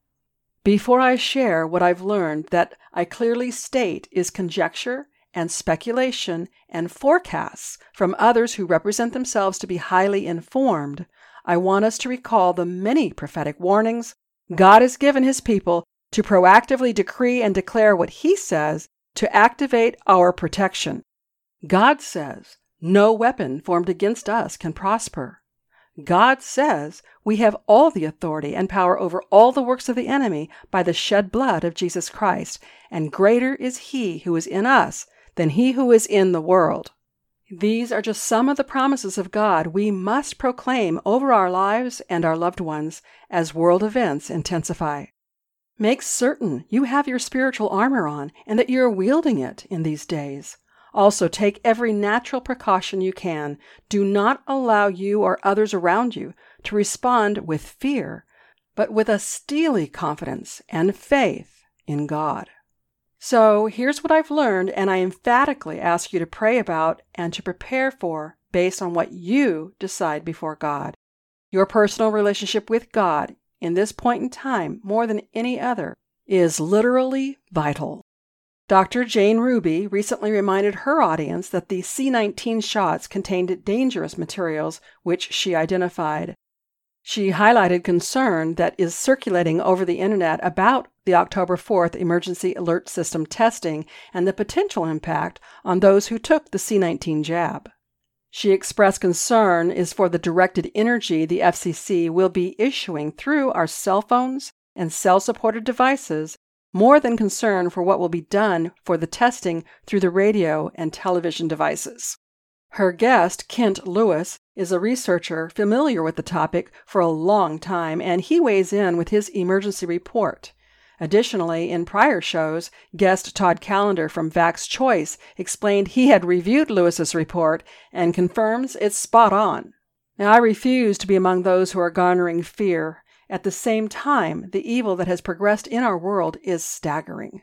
Before 0.64 1.00
I 1.00 1.18
share 1.18 1.68
what 1.68 1.84
I've 1.84 2.02
learned 2.02 2.48
that 2.50 2.74
I 2.92 3.06
clearly 3.06 3.52
state 3.52 4.08
is 4.12 4.32
conjecture 4.32 5.08
and 5.36 5.52
speculation 5.52 6.50
and 6.68 6.92
forecasts 6.92 7.78
from 7.94 8.16
others 8.18 8.56
who 8.56 8.66
represent 8.66 9.14
themselves 9.14 9.60
to 9.60 9.68
be 9.68 9.78
highly 9.78 10.26
informed, 10.26 11.06
I 11.46 11.58
want 11.58 11.86
us 11.86 12.00
to 12.00 12.10
recall 12.10 12.54
the 12.54 12.66
many 12.66 13.14
prophetic 13.14 13.60
warnings 13.60 14.16
God 14.56 14.82
has 14.82 14.98
given 14.98 15.24
His 15.24 15.42
people 15.42 15.84
to 16.12 16.24
proactively 16.24 16.94
decree 16.94 17.42
and 17.42 17.54
declare 17.56 17.96
what 17.96 18.10
He 18.10 18.36
says 18.36 18.88
to 19.16 19.34
activate 19.36 19.96
our 20.08 20.32
protection. 20.34 21.04
God 21.68 22.02
says, 22.02 22.58
No 22.82 23.14
weapon 23.14 23.62
formed 23.62 23.90
against 23.90 24.30
us 24.30 24.58
can 24.58 24.74
prosper. 24.74 25.42
God 26.04 26.42
says 26.42 27.04
we 27.24 27.38
have 27.38 27.56
all 27.68 27.92
the 27.92 28.06
authority 28.06 28.56
and 28.56 28.68
power 28.68 29.00
over 29.00 29.22
all 29.30 29.52
the 29.52 29.62
works 29.62 29.90
of 29.90 29.96
the 29.96 30.08
enemy 30.08 30.50
by 30.72 30.82
the 30.82 30.94
shed 30.94 31.32
blood 31.32 31.64
of 31.64 31.76
Jesus 31.76 32.10
Christ, 32.10 32.60
and 32.90 33.12
greater 33.12 33.56
is 33.56 33.78
He 33.78 34.20
who 34.20 34.36
is 34.36 34.48
in 34.48 34.66
us 34.66 35.06
than 35.36 35.50
he 35.50 35.72
who 35.72 35.92
is 35.92 36.06
in 36.06 36.32
the 36.32 36.42
world. 36.42 36.92
These 37.60 37.92
are 37.92 38.02
just 38.02 38.24
some 38.24 38.50
of 38.50 38.58
the 38.58 38.64
promises 38.64 39.20
of 39.20 39.30
God 39.30 39.68
we 39.68 39.92
must 39.92 40.40
proclaim 40.40 41.00
over 41.06 41.32
our 41.32 41.52
lives 41.52 42.02
and 42.10 42.26
our 42.26 42.36
loved 42.36 42.60
ones 42.60 43.04
as 43.30 43.54
world 43.54 43.84
events 43.84 44.32
intensify. 44.32 45.06
Make 45.78 46.02
certain 46.02 46.66
you 46.70 46.86
have 46.86 47.08
your 47.08 47.20
spiritual 47.20 47.70
armor 47.70 48.08
on 48.08 48.32
and 48.48 48.58
that 48.58 48.72
you 48.72 48.82
are 48.82 48.90
wielding 48.90 49.38
it 49.38 49.66
in 49.70 49.84
these 49.84 50.08
days. 50.08 50.58
Also, 50.96 51.28
take 51.28 51.62
every 51.64 51.94
natural 51.94 52.42
precaution 52.42 53.02
you 53.02 53.14
can. 53.14 53.60
Do 53.88 54.04
not 54.04 54.42
allow 54.48 54.88
you 54.88 55.22
or 55.22 55.38
others 55.44 55.76
around 55.76 56.16
you 56.16 56.34
to 56.64 56.76
respond 56.76 57.48
with 57.48 57.62
fear, 57.62 58.26
but 58.76 58.92
with 58.92 59.10
a 59.10 59.20
steely 59.20 59.86
confidence 59.86 60.64
and 60.70 60.96
faith 60.96 61.62
in 61.86 62.08
God. 62.08 62.50
So, 63.26 63.68
here's 63.68 64.04
what 64.04 64.12
I've 64.12 64.30
learned, 64.30 64.72
and 64.72 64.92
I 64.92 64.98
emphatically 64.98 65.80
ask 65.80 66.12
you 66.12 66.20
to 66.20 66.26
pray 66.26 66.60
about 66.60 67.02
and 67.16 67.32
to 67.32 67.42
prepare 67.42 67.90
for 67.90 68.36
based 68.52 68.82
on 68.82 68.94
what 68.94 69.14
you 69.14 69.76
decide 69.80 70.26
before 70.26 70.58
God. 70.58 70.98
Your 71.50 71.66
personal 71.66 72.12
relationship 72.12 72.70
with 72.70 72.92
God 72.92 73.38
in 73.62 73.76
this 73.76 73.94
point 73.94 74.24
in 74.24 74.30
time, 74.30 74.82
more 74.84 75.08
than 75.08 75.22
any 75.34 75.58
other, 75.58 75.96
is 76.28 76.60
literally 76.60 77.38
vital. 77.50 78.02
Dr. 78.68 79.06
Jane 79.06 79.38
Ruby 79.38 79.88
recently 79.88 80.30
reminded 80.30 80.76
her 80.76 81.02
audience 81.02 81.48
that 81.48 81.70
the 81.70 81.82
C 81.82 82.10
19 82.10 82.60
shots 82.60 83.08
contained 83.08 83.64
dangerous 83.64 84.18
materials 84.18 84.82
which 85.04 85.32
she 85.32 85.56
identified. 85.56 86.36
She 87.06 87.32
highlighted 87.32 87.84
concern 87.84 88.56
that 88.56 88.76
is 88.78 88.96
circulating 88.96 89.60
over 89.60 89.84
the 89.84 90.00
internet 90.00 90.40
about 90.42 90.88
the 91.06 91.14
October 91.16 91.58
4th 91.58 91.96
emergency 91.96 92.54
alert 92.54 92.88
system 92.88 93.26
testing 93.26 93.86
and 94.14 94.26
the 94.26 94.32
potential 94.32 94.86
impact 94.86 95.42
on 95.66 95.82
those 95.82 96.08
who 96.08 96.18
took 96.18 96.52
the 96.52 96.58
C 96.58 96.78
19 96.78 97.24
jab. 97.24 97.70
She 98.32 98.52
expressed 98.52 99.02
concern 99.02 99.70
is 99.70 99.92
for 99.92 100.08
the 100.08 100.18
directed 100.18 100.72
energy 100.74 101.26
the 101.26 101.42
FCC 101.42 102.10
will 102.10 102.30
be 102.30 102.56
issuing 102.58 103.12
through 103.12 103.52
our 103.52 103.68
cell 103.68 104.02
phones 104.02 104.54
and 104.74 104.92
cell 104.92 105.20
supported 105.20 105.66
devices 105.66 106.38
more 106.72 107.02
than 107.02 107.18
concern 107.18 107.70
for 107.70 107.84
what 107.84 108.00
will 108.00 108.10
be 108.10 108.22
done 108.22 108.72
for 108.86 108.96
the 108.96 109.06
testing 109.06 109.66
through 109.86 110.00
the 110.00 110.10
radio 110.10 110.72
and 110.76 110.94
television 110.94 111.50
devices. 111.50 112.18
Her 112.70 112.94
guest, 112.94 113.50
Kent 113.50 113.86
Lewis, 113.86 114.40
is 114.56 114.72
a 114.72 114.80
researcher 114.80 115.50
familiar 115.50 116.04
with 116.04 116.16
the 116.16 116.22
topic 116.22 116.72
for 116.86 117.02
a 117.02 117.08
long 117.08 117.60
time, 117.60 118.02
and 118.02 118.22
he 118.22 118.40
weighs 118.40 118.74
in 118.74 118.98
with 118.98 119.10
his 119.10 119.30
emergency 119.30 119.86
report. 119.86 120.54
Additionally, 121.00 121.72
in 121.72 121.86
prior 121.86 122.22
shows, 122.22 122.72
guest 122.96 123.36
Todd 123.36 123.62
Callender 123.62 124.08
from 124.08 124.32
Vax 124.32 124.70
Choice 124.70 125.18
explained 125.38 125.90
he 125.90 126.08
had 126.08 126.24
reviewed 126.24 126.70
Lewis's 126.70 127.16
report 127.16 127.64
and 127.92 128.14
confirms 128.14 128.76
it's 128.78 128.96
spot 128.96 129.34
on. 129.34 129.74
Now, 130.18 130.32
I 130.32 130.38
refuse 130.38 130.98
to 131.00 131.08
be 131.08 131.16
among 131.16 131.44
those 131.44 131.72
who 131.72 131.80
are 131.80 131.90
garnering 131.90 132.44
fear 132.44 133.04
at 133.34 133.42
the 133.42 133.52
same 133.52 133.88
time, 133.88 134.50
the 134.52 134.72
evil 134.72 134.96
that 134.98 135.08
has 135.08 135.20
progressed 135.20 135.66
in 135.66 135.82
our 135.82 135.98
world 135.98 136.38
is 136.44 136.64
staggering. 136.64 137.42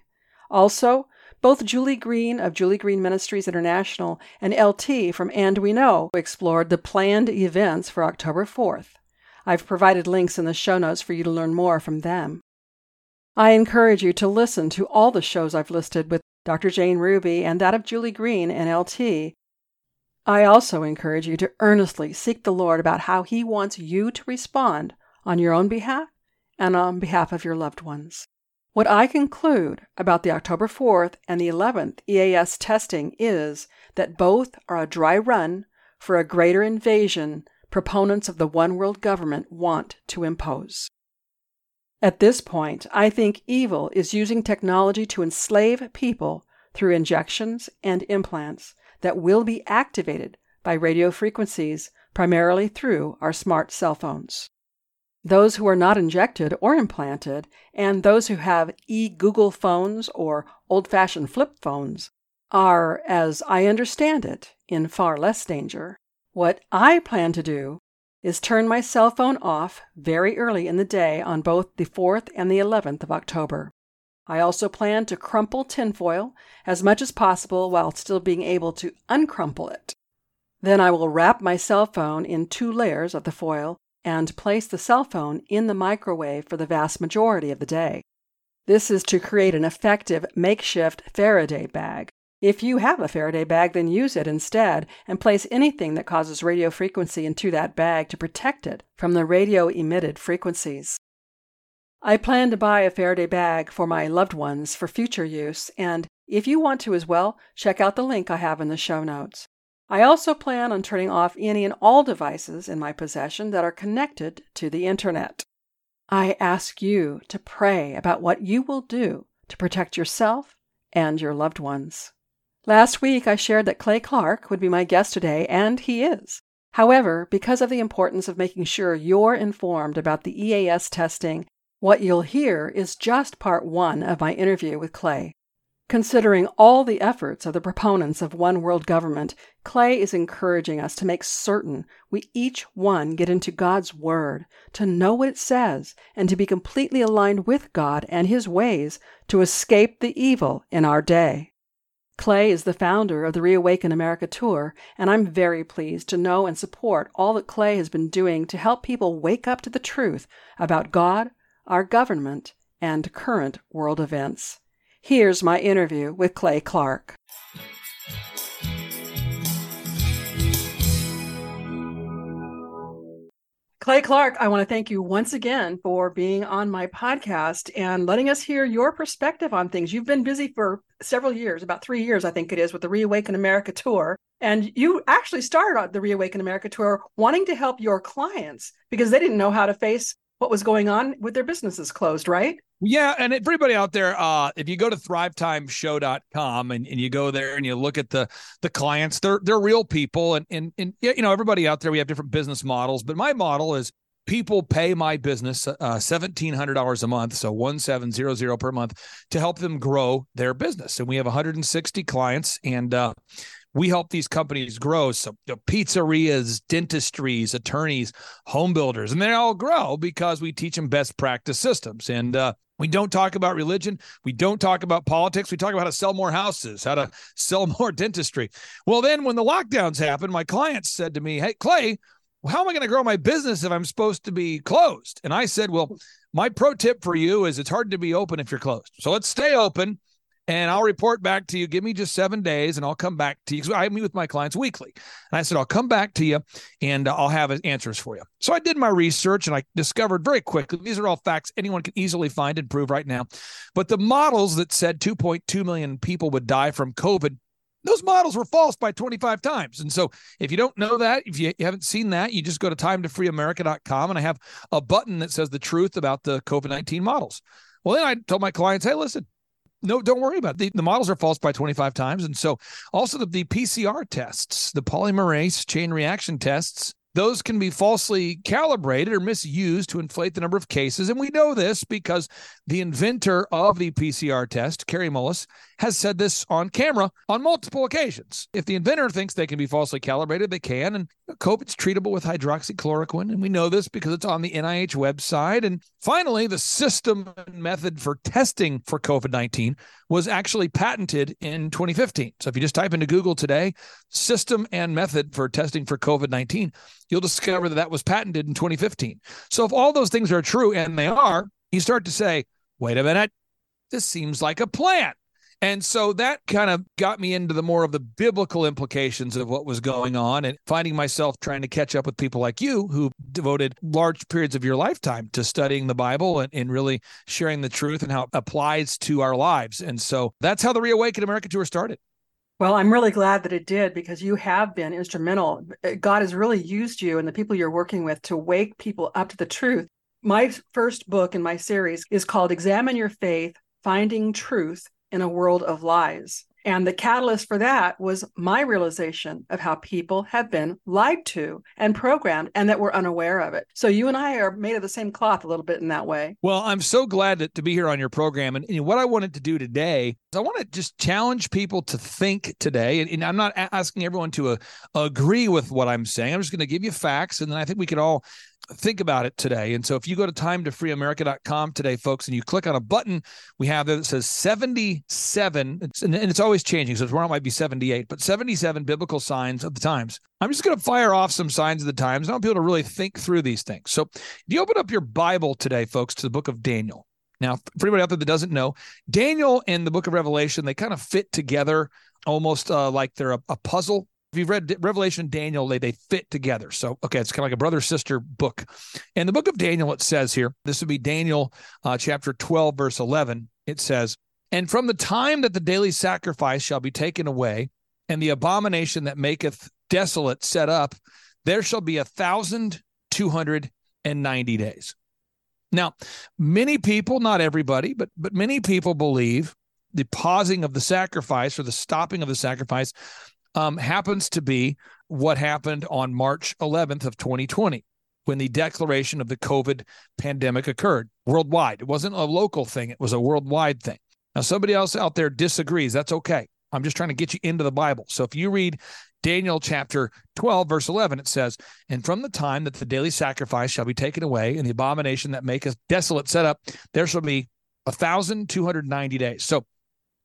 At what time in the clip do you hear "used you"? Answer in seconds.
336.63-337.19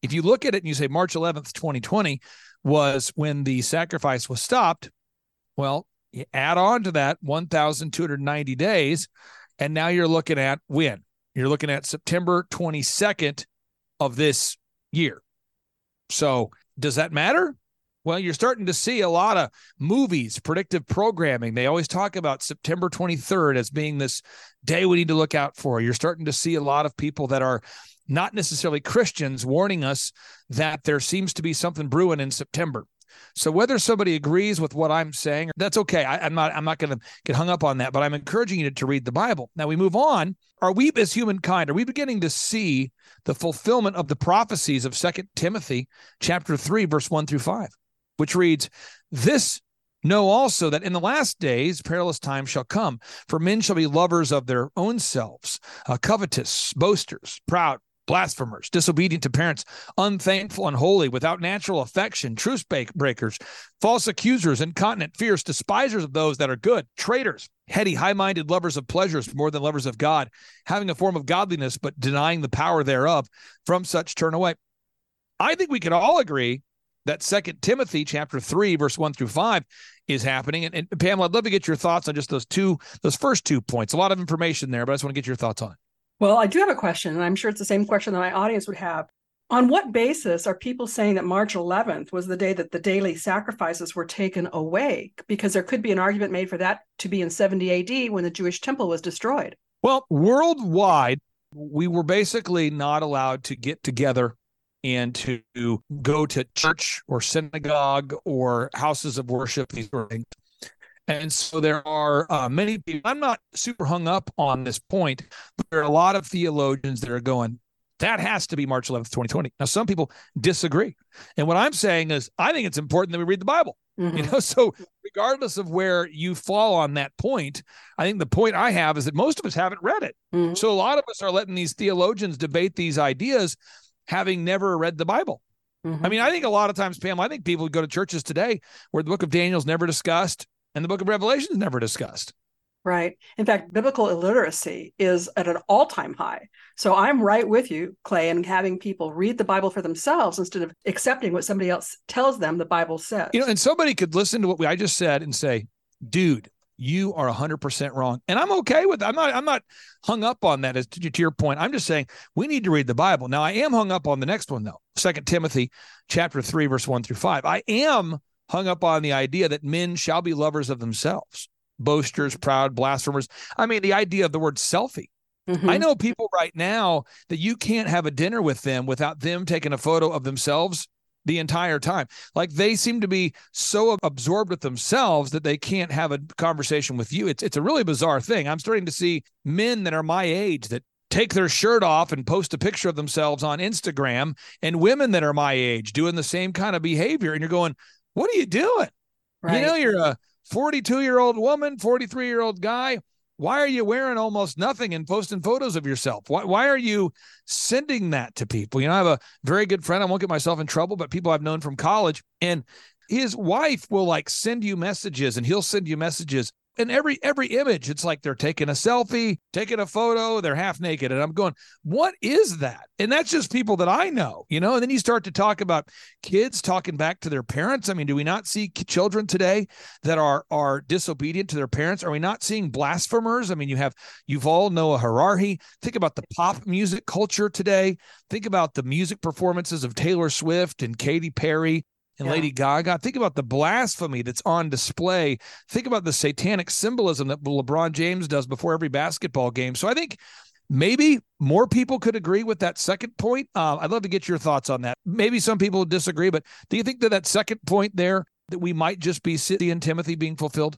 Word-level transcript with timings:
if 0.01 0.13
you 0.13 0.21
look 0.21 0.45
at 0.45 0.53
it 0.53 0.59
and 0.59 0.67
you 0.67 0.75
say 0.75 0.87
March 0.87 1.15
11th, 1.15 1.51
2020, 1.53 2.21
was 2.65 3.13
when 3.15 3.43
the 3.43 3.61
sacrifice 3.61 4.27
was 4.27 4.41
stopped. 4.41 4.89
Well, 5.55 5.87
you 6.11 6.25
add 6.33 6.57
on 6.57 6.83
to 6.83 6.91
that 6.93 7.19
1,290 7.21 8.55
days, 8.55 9.07
and 9.59 9.73
now 9.73 9.87
you're 9.87 10.07
looking 10.07 10.39
at 10.39 10.59
when? 10.67 11.03
You're 11.35 11.47
looking 11.47 11.69
at 11.69 11.85
September 11.85 12.47
22nd 12.49 13.45
of 13.99 14.15
this 14.15 14.57
year. 14.91 15.21
So, 16.09 16.49
does 16.77 16.95
that 16.95 17.13
matter? 17.13 17.55
Well, 18.03 18.19
you're 18.19 18.33
starting 18.33 18.65
to 18.67 18.73
see 18.73 19.01
a 19.01 19.09
lot 19.09 19.37
of 19.37 19.49
movies, 19.79 20.39
predictive 20.39 20.85
programming. 20.87 21.53
They 21.53 21.67
always 21.67 21.87
talk 21.87 22.15
about 22.15 22.43
September 22.43 22.89
23rd 22.89 23.57
as 23.57 23.69
being 23.69 23.97
this 23.97 24.21
day 24.63 24.85
we 24.85 24.97
need 24.97 25.07
to 25.07 25.15
look 25.15 25.35
out 25.35 25.55
for. 25.55 25.81
You're 25.81 25.93
starting 25.93 26.25
to 26.25 26.33
see 26.33 26.55
a 26.55 26.61
lot 26.61 26.85
of 26.85 26.97
people 26.97 27.27
that 27.27 27.41
are 27.41 27.61
not 28.07 28.33
necessarily 28.33 28.79
Christians 28.79 29.45
warning 29.45 29.83
us 29.83 30.11
that 30.49 30.83
there 30.83 30.99
seems 30.99 31.33
to 31.33 31.41
be 31.41 31.53
something 31.53 31.87
brewing 31.87 32.19
in 32.19 32.31
September. 32.31 32.85
So 33.33 33.51
whether 33.51 33.79
somebody 33.79 34.15
agrees 34.15 34.59
with 34.59 34.73
what 34.73 34.91
I'm 34.91 35.13
saying, 35.13 35.51
that's 35.57 35.77
okay. 35.77 36.03
I, 36.03 36.25
am 36.25 36.33
not 36.33 36.53
I'm 36.53 36.65
not 36.65 36.79
going 36.79 36.97
to 36.97 37.05
get 37.25 37.35
hung 37.35 37.49
up 37.49 37.63
on 37.63 37.77
that, 37.77 37.93
but 37.93 38.03
I'm 38.03 38.13
encouraging 38.13 38.59
you 38.59 38.69
to, 38.69 38.75
to 38.75 38.85
read 38.85 39.05
the 39.05 39.11
Bible. 39.11 39.49
Now 39.55 39.67
we 39.67 39.75
move 39.75 39.95
on. 39.95 40.35
Are 40.61 40.71
we 40.71 40.91
as 40.95 41.13
humankind, 41.13 41.69
are 41.69 41.73
we 41.73 41.83
beginning 41.83 42.21
to 42.21 42.29
see 42.29 42.91
the 43.25 43.35
fulfillment 43.35 43.95
of 43.97 44.07
the 44.07 44.15
prophecies 44.15 44.85
of 44.85 44.95
Second 44.95 45.27
Timothy 45.35 45.87
chapter 46.19 46.55
3, 46.55 46.85
verse 46.85 47.11
1 47.11 47.27
through 47.27 47.39
5, 47.39 47.67
which 48.17 48.35
reads, 48.35 48.69
This 49.11 49.61
Know 50.05 50.29
also 50.29 50.69
that 50.69 50.83
in 50.83 50.93
the 50.93 50.99
last 50.99 51.39
days 51.39 51.81
perilous 51.81 52.19
times 52.19 52.51
shall 52.51 52.63
come, 52.63 52.99
for 53.27 53.39
men 53.39 53.59
shall 53.59 53.75
be 53.75 53.87
lovers 53.87 54.31
of 54.31 54.45
their 54.45 54.69
own 54.77 54.99
selves, 54.99 55.59
uh, 55.87 55.97
covetous, 55.97 56.73
boasters, 56.73 57.41
proud, 57.47 57.79
blasphemers, 58.05 58.69
disobedient 58.69 59.23
to 59.23 59.29
parents, 59.29 59.65
unthankful, 59.97 60.67
unholy, 60.67 61.09
without 61.09 61.41
natural 61.41 61.81
affection, 61.81 62.35
truce 62.35 62.63
breakers, 62.63 63.37
false 63.81 64.07
accusers, 64.07 64.61
incontinent, 64.61 65.15
fierce, 65.17 65.43
despisers 65.43 66.03
of 66.03 66.13
those 66.13 66.37
that 66.37 66.49
are 66.49 66.55
good, 66.55 66.87
traitors, 66.97 67.49
heady, 67.67 67.93
high 67.93 68.13
minded, 68.13 68.49
lovers 68.49 68.77
of 68.77 68.87
pleasures 68.87 69.33
more 69.33 69.51
than 69.51 69.63
lovers 69.63 69.85
of 69.85 69.97
God, 69.97 70.29
having 70.65 70.89
a 70.89 70.95
form 70.95 71.15
of 71.15 71.25
godliness, 71.25 71.77
but 71.77 71.99
denying 71.99 72.41
the 72.41 72.49
power 72.49 72.83
thereof. 72.83 73.27
From 73.65 73.83
such 73.83 74.15
turn 74.15 74.35
away. 74.35 74.53
I 75.39 75.55
think 75.55 75.71
we 75.71 75.79
could 75.79 75.91
all 75.91 76.19
agree 76.19 76.61
that 77.05 77.23
second 77.23 77.61
timothy 77.61 78.03
chapter 78.03 78.39
3 78.39 78.75
verse 78.75 78.97
1 78.97 79.13
through 79.13 79.27
5 79.27 79.63
is 80.07 80.23
happening 80.23 80.65
and, 80.65 80.75
and 80.75 80.99
pamela 80.99 81.27
i'd 81.27 81.33
love 81.33 81.43
to 81.43 81.49
get 81.49 81.67
your 81.67 81.75
thoughts 81.75 82.07
on 82.07 82.15
just 82.15 82.29
those 82.29 82.45
two 82.45 82.77
those 83.01 83.15
first 83.15 83.45
two 83.45 83.61
points 83.61 83.93
a 83.93 83.97
lot 83.97 84.11
of 84.11 84.19
information 84.19 84.71
there 84.71 84.85
but 84.85 84.91
i 84.91 84.95
just 84.95 85.03
want 85.03 85.15
to 85.15 85.19
get 85.21 85.27
your 85.27 85.35
thoughts 85.35 85.61
on 85.61 85.71
it 85.71 85.77
well, 86.19 86.37
I 86.37 86.47
do 86.47 86.59
have 86.59 86.69
a 86.69 86.75
question, 86.75 87.13
and 87.13 87.23
I'm 87.23 87.35
sure 87.35 87.49
it's 87.49 87.59
the 87.59 87.65
same 87.65 87.85
question 87.85 88.13
that 88.13 88.19
my 88.19 88.31
audience 88.31 88.67
would 88.67 88.77
have. 88.77 89.09
On 89.51 89.67
what 89.67 89.91
basis 89.91 90.47
are 90.47 90.55
people 90.55 90.87
saying 90.87 91.15
that 91.15 91.25
March 91.25 91.53
11th 91.53 92.11
was 92.11 92.25
the 92.25 92.37
day 92.37 92.53
that 92.53 92.71
the 92.71 92.79
daily 92.79 93.15
sacrifices 93.15 93.95
were 93.95 94.05
taken 94.05 94.49
away? 94.53 95.11
Because 95.27 95.53
there 95.53 95.61
could 95.61 95.83
be 95.83 95.91
an 95.91 95.99
argument 95.99 96.31
made 96.31 96.49
for 96.49 96.57
that 96.57 96.79
to 96.99 97.09
be 97.09 97.21
in 97.21 97.29
70 97.29 98.05
AD 98.05 98.11
when 98.11 98.23
the 98.23 98.31
Jewish 98.31 98.59
temple 98.59 98.87
was 98.87 99.01
destroyed. 99.01 99.55
Well, 99.83 100.05
worldwide, 100.09 101.19
we 101.53 101.87
were 101.87 102.03
basically 102.03 102.71
not 102.71 103.03
allowed 103.03 103.43
to 103.45 103.55
get 103.55 103.83
together 103.83 104.35
and 104.83 105.13
to 105.15 105.41
go 106.01 106.25
to 106.25 106.45
church 106.55 107.01
or 107.07 107.21
synagogue 107.21 108.15
or 108.25 108.71
houses 108.73 109.17
of 109.17 109.29
worship, 109.29 109.71
these 109.71 109.89
things. 109.89 110.25
And 111.07 111.31
so 111.31 111.59
there 111.59 111.87
are 111.87 112.25
uh, 112.31 112.49
many 112.49 112.79
people, 112.79 113.01
I'm 113.05 113.19
not 113.19 113.39
super 113.53 113.85
hung 113.85 114.07
up 114.07 114.31
on 114.37 114.63
this 114.63 114.79
point, 114.79 115.21
but 115.57 115.67
there 115.69 115.79
are 115.79 115.83
a 115.83 115.89
lot 115.89 116.15
of 116.15 116.25
theologians 116.25 117.01
that 117.01 117.11
are 117.11 117.19
going, 117.19 117.59
that 117.99 118.19
has 118.19 118.47
to 118.47 118.55
be 118.55 118.65
March 118.65 118.89
11th, 118.89 119.09
2020. 119.09 119.53
Now, 119.59 119.65
some 119.65 119.85
people 119.85 120.11
disagree. 120.39 120.95
And 121.37 121.47
what 121.47 121.57
I'm 121.57 121.73
saying 121.73 122.11
is, 122.11 122.29
I 122.37 122.53
think 122.53 122.67
it's 122.67 122.77
important 122.77 123.11
that 123.13 123.19
we 123.19 123.25
read 123.25 123.39
the 123.39 123.45
Bible. 123.45 123.77
Mm-hmm. 123.99 124.17
You 124.17 124.23
know, 124.23 124.39
so 124.39 124.73
regardless 125.03 125.57
of 125.57 125.69
where 125.69 126.07
you 126.07 126.33
fall 126.33 126.75
on 126.75 126.95
that 126.95 127.15
point, 127.17 127.61
I 127.97 128.05
think 128.05 128.19
the 128.19 128.25
point 128.25 128.55
I 128.55 128.71
have 128.71 128.97
is 128.97 129.05
that 129.05 129.15
most 129.15 129.39
of 129.39 129.45
us 129.45 129.53
haven't 129.53 129.83
read 129.83 130.03
it. 130.03 130.15
Mm-hmm. 130.33 130.55
So 130.55 130.71
a 130.71 130.73
lot 130.73 130.97
of 130.97 131.03
us 131.09 131.21
are 131.21 131.31
letting 131.31 131.55
these 131.55 131.73
theologians 131.73 132.37
debate 132.37 132.75
these 132.75 132.97
ideas, 132.97 133.55
having 134.07 134.43
never 134.43 134.75
read 134.77 134.97
the 134.97 135.05
Bible. 135.05 135.41
Mm-hmm. 135.85 136.05
I 136.05 136.09
mean, 136.09 136.19
I 136.19 136.31
think 136.31 136.45
a 136.45 136.49
lot 136.49 136.71
of 136.71 136.75
times, 136.75 136.97
Pam, 136.97 137.19
I 137.19 137.27
think 137.27 137.45
people 137.45 137.69
go 137.69 137.81
to 137.81 137.87
churches 137.87 138.23
today 138.23 138.59
where 138.89 139.03
the 139.03 139.09
book 139.09 139.21
of 139.21 139.29
Daniel 139.29 139.59
is 139.59 139.67
never 139.67 139.85
discussed 139.85 140.47
and 140.75 140.83
the 140.83 140.89
book 140.89 141.01
of 141.01 141.07
Revelation 141.07 141.53
is 141.53 141.57
never 141.57 141.79
discussed. 141.79 142.33
Right. 142.83 143.17
In 143.39 143.47
fact, 143.47 143.73
biblical 143.73 144.09
illiteracy 144.09 144.93
is 144.99 145.27
at 145.35 145.47
an 145.47 145.57
all 145.67 145.87
time 145.87 146.13
high. 146.13 146.49
So 146.77 146.93
I'm 146.93 147.19
right 147.19 147.47
with 147.47 147.71
you, 147.71 147.97
Clay, 148.03 148.29
in 148.29 148.43
having 148.43 148.77
people 148.77 149.11
read 149.11 149.39
the 149.39 149.43
Bible 149.43 149.71
for 149.71 149.81
themselves 149.81 150.37
instead 150.37 150.61
of 150.61 150.71
accepting 150.85 151.33
what 151.33 151.45
somebody 151.45 151.71
else 151.71 151.97
tells 152.07 152.37
them 152.37 152.59
the 152.59 152.65
Bible 152.65 152.99
says. 152.99 153.31
You 153.33 153.39
know, 153.39 153.47
and 153.47 153.57
somebody 153.57 153.95
could 153.95 154.13
listen 154.13 154.43
to 154.43 154.49
what 154.49 154.67
I 154.67 154.75
just 154.75 154.97
said 154.97 155.23
and 155.23 155.33
say, 155.33 155.65
dude, 156.07 156.47
you 156.77 157.13
are 157.13 157.31
100% 157.31 157.93
wrong 157.93 158.21
and 158.27 158.37
i'm 158.37 158.51
okay 158.51 158.85
with 158.85 158.99
that 158.99 159.07
i'm 159.07 159.15
not 159.15 159.33
i'm 159.33 159.45
not 159.45 159.63
hung 160.03 160.23
up 160.23 160.43
on 160.43 160.61
that 160.61 160.75
as 160.75 160.85
to, 160.87 160.99
to, 160.99 161.21
your 161.21 161.31
point 161.31 161.59
i'm 161.59 161.71
just 161.71 161.85
saying 161.85 162.05
we 162.35 162.47
need 162.47 162.65
to 162.65 162.71
read 162.71 162.85
the 162.85 162.93
bible 162.93 163.29
now 163.29 163.41
i 163.41 163.51
am 163.51 163.71
hung 163.71 163.91
up 163.91 164.07
on 164.07 164.19
the 164.19 164.25
next 164.25 164.51
one 164.51 164.63
though 164.63 164.79
second 164.97 165.25
timothy 165.25 165.71
chapter 166.09 166.41
3 166.41 166.65
verse 166.65 166.85
1 166.85 167.03
through 167.03 167.15
5 167.15 167.45
i 167.45 167.63
am 167.67 168.19
hung 168.49 168.67
up 168.67 168.83
on 168.83 169.01
the 169.01 169.13
idea 169.13 169.49
that 169.49 169.63
men 169.63 169.95
shall 169.95 170.21
be 170.21 170.33
lovers 170.33 170.69
of 170.69 170.79
themselves, 170.79 171.49
boasters, 171.79 172.35
proud, 172.37 172.75
blasphemers. 172.75 173.27
I 173.57 173.65
mean, 173.65 173.81
the 173.81 173.93
idea 173.93 174.25
of 174.25 174.31
the 174.31 174.39
word 174.39 174.57
selfie. 174.57 175.09
Mm-hmm. 175.47 175.69
I 175.69 175.77
know 175.77 175.95
people 175.95 176.29
right 176.33 176.55
now 176.55 177.03
that 177.29 177.37
you 177.37 177.55
can't 177.55 177.87
have 177.87 178.05
a 178.05 178.11
dinner 178.11 178.41
with 178.41 178.61
them 178.63 178.85
without 178.85 179.19
them 179.19 179.45
taking 179.45 179.73
a 179.73 179.77
photo 179.77 180.09
of 180.09 180.23
themselves 180.23 180.87
the 181.25 181.39
entire 181.39 181.79
time. 181.79 182.07
Like 182.33 182.51
they 182.51 182.75
seem 182.75 183.01
to 183.01 183.07
be 183.07 183.33
so 183.51 183.97
absorbed 184.03 184.49
with 184.49 184.61
themselves 184.61 185.31
that 185.31 185.43
they 185.43 185.57
can't 185.57 185.91
have 185.91 186.11
a 186.11 186.19
conversation 186.37 186.97
with 186.97 187.11
you. 187.11 187.27
It's 187.27 187.43
it's 187.43 187.57
a 187.57 187.61
really 187.61 187.83
bizarre 187.83 188.21
thing. 188.21 188.47
I'm 188.47 188.59
starting 188.59 188.85
to 188.85 188.91
see 188.91 189.23
men 189.43 189.83
that 189.83 189.93
are 189.93 190.03
my 190.03 190.23
age 190.23 190.67
that 190.69 190.83
take 191.09 191.33
their 191.33 191.49
shirt 191.49 191.83
off 191.83 192.11
and 192.11 192.25
post 192.25 192.53
a 192.53 192.57
picture 192.57 192.89
of 192.89 192.95
themselves 192.95 193.43
on 193.43 193.59
Instagram 193.59 194.35
and 194.61 194.79
women 194.79 195.11
that 195.11 195.23
are 195.23 195.33
my 195.33 195.53
age 195.53 195.93
doing 195.93 196.15
the 196.15 196.23
same 196.23 196.51
kind 196.51 196.75
of 196.75 196.81
behavior 196.81 197.33
and 197.33 197.41
you're 197.41 197.49
going, 197.49 197.75
what 198.15 198.31
are 198.31 198.37
you 198.37 198.47
doing? 198.47 198.89
Right. 199.43 199.59
You 199.59 199.65
know, 199.67 199.75
you're 199.75 199.99
a 199.99 200.17
42 200.49 201.01
year 201.01 201.19
old 201.19 201.37
woman, 201.37 201.77
43 201.77 202.25
year 202.25 202.41
old 202.41 202.61
guy. 202.61 202.99
Why 203.37 203.59
are 203.59 203.67
you 203.67 203.83
wearing 203.83 204.17
almost 204.17 204.57
nothing 204.57 204.93
and 204.93 205.05
posting 205.05 205.41
photos 205.41 205.75
of 205.75 205.85
yourself? 205.85 206.29
Why, 206.29 206.45
why 206.45 206.69
are 206.69 206.77
you 206.77 207.11
sending 207.45 208.11
that 208.11 208.33
to 208.35 208.47
people? 208.47 208.79
You 208.79 208.87
know, 208.87 208.93
I 208.93 208.97
have 208.97 209.07
a 209.07 209.19
very 209.43 209.65
good 209.65 209.83
friend. 209.83 210.01
I 210.01 210.05
won't 210.05 210.21
get 210.21 210.29
myself 210.29 210.61
in 210.61 210.67
trouble, 210.67 210.95
but 210.95 211.11
people 211.11 211.31
I've 211.31 211.41
known 211.41 211.59
from 211.59 211.75
college, 211.75 212.23
and 212.39 212.63
his 213.09 213.35
wife 213.35 213.85
will 213.89 214.05
like 214.05 214.29
send 214.29 214.63
you 214.63 214.77
messages 214.77 215.37
and 215.37 215.45
he'll 215.45 215.61
send 215.61 215.87
you 215.87 215.97
messages 215.97 216.51
and 216.77 216.91
every 216.91 217.17
every 217.23 217.47
image 217.47 217.89
it's 217.89 218.03
like 218.03 218.21
they're 218.21 218.35
taking 218.35 218.69
a 218.69 218.73
selfie 218.73 219.37
taking 219.53 219.79
a 219.79 219.85
photo 219.85 220.41
they're 220.41 220.55
half 220.55 220.79
naked. 220.79 221.11
And 221.11 221.21
i'm 221.21 221.33
going 221.33 221.53
what 221.83 222.15
is 222.21 222.57
that? 222.59 222.87
And 222.99 223.11
that's 223.11 223.29
just 223.29 223.51
people 223.51 223.77
that 223.77 223.89
i 223.89 224.09
know 224.09 224.45
you 224.49 224.59
know? 224.59 224.73
And 224.73 224.83
then 224.83 224.89
you 224.89 224.99
start 224.99 225.23
to 225.25 225.31
talk 225.31 225.61
about 225.61 225.89
kids 226.21 226.61
talking 226.61 226.97
back 226.97 227.19
to 227.21 227.29
their 227.29 227.43
parents. 227.43 227.89
I 227.89 227.93
mean 227.93 228.07
do 228.07 228.15
we 228.15 228.23
not 228.23 228.47
see 228.47 228.69
children 228.69 229.27
today 229.27 229.67
that 230.03 230.17
are 230.17 230.45
are 230.51 230.81
disobedient 230.81 231.49
to 231.49 231.55
their 231.55 231.67
parents? 231.67 232.03
Are 232.03 232.11
we 232.11 232.19
not 232.19 232.43
seeing 232.43 232.69
blasphemers? 232.69 233.51
I 233.51 233.55
mean 233.55 233.69
you 233.69 233.77
have 233.77 233.93
Yuval 234.29 234.71
Noah 234.71 234.97
Harari 234.97 235.59
think 235.81 235.95
about 235.95 236.15
the 236.15 236.23
pop 236.35 236.65
music 236.65 237.05
culture 237.05 237.49
today. 237.49 237.97
Think 238.29 238.45
about 238.45 238.73
the 238.73 238.83
music 238.83 239.21
performances 239.21 239.83
of 239.83 239.95
taylor 239.95 240.29
swift 240.29 240.83
and 240.83 240.97
katy 240.97 241.31
perry 241.31 241.85
and 242.19 242.27
yeah. 242.27 242.33
Lady 242.33 242.51
Gaga. 242.51 242.99
Think 242.99 243.15
about 243.15 243.35
the 243.35 243.43
blasphemy 243.43 244.21
that's 244.21 244.41
on 244.45 244.69
display. 244.69 245.37
Think 245.69 245.87
about 245.87 246.03
the 246.03 246.13
satanic 246.13 246.69
symbolism 246.69 247.27
that 247.27 247.43
LeBron 247.43 247.91
James 247.91 248.27
does 248.27 248.47
before 248.47 248.73
every 248.73 248.89
basketball 248.89 249.51
game. 249.51 249.75
So 249.75 249.87
I 249.87 249.93
think 249.93 250.17
maybe 250.69 251.19
more 251.39 251.67
people 251.67 251.99
could 251.99 252.15
agree 252.15 252.43
with 252.43 252.59
that 252.59 252.77
second 252.77 253.17
point. 253.17 253.49
Uh, 253.55 253.77
I'd 253.77 253.91
love 253.91 254.03
to 254.03 254.09
get 254.09 254.27
your 254.27 254.37
thoughts 254.37 254.69
on 254.69 254.81
that. 254.83 254.97
Maybe 255.05 255.39
some 255.39 255.57
people 255.57 255.85
disagree, 255.85 256.29
but 256.29 256.43
do 256.69 256.77
you 256.77 256.83
think 256.83 257.01
that 257.01 257.09
that 257.09 257.25
second 257.25 257.59
point 257.65 257.95
there 257.95 258.25
that 258.49 258.59
we 258.59 258.73
might 258.73 258.99
just 258.99 259.23
be 259.23 259.37
seeing 259.37 259.79
Timothy 259.79 260.15
being 260.15 260.35
fulfilled? 260.35 260.77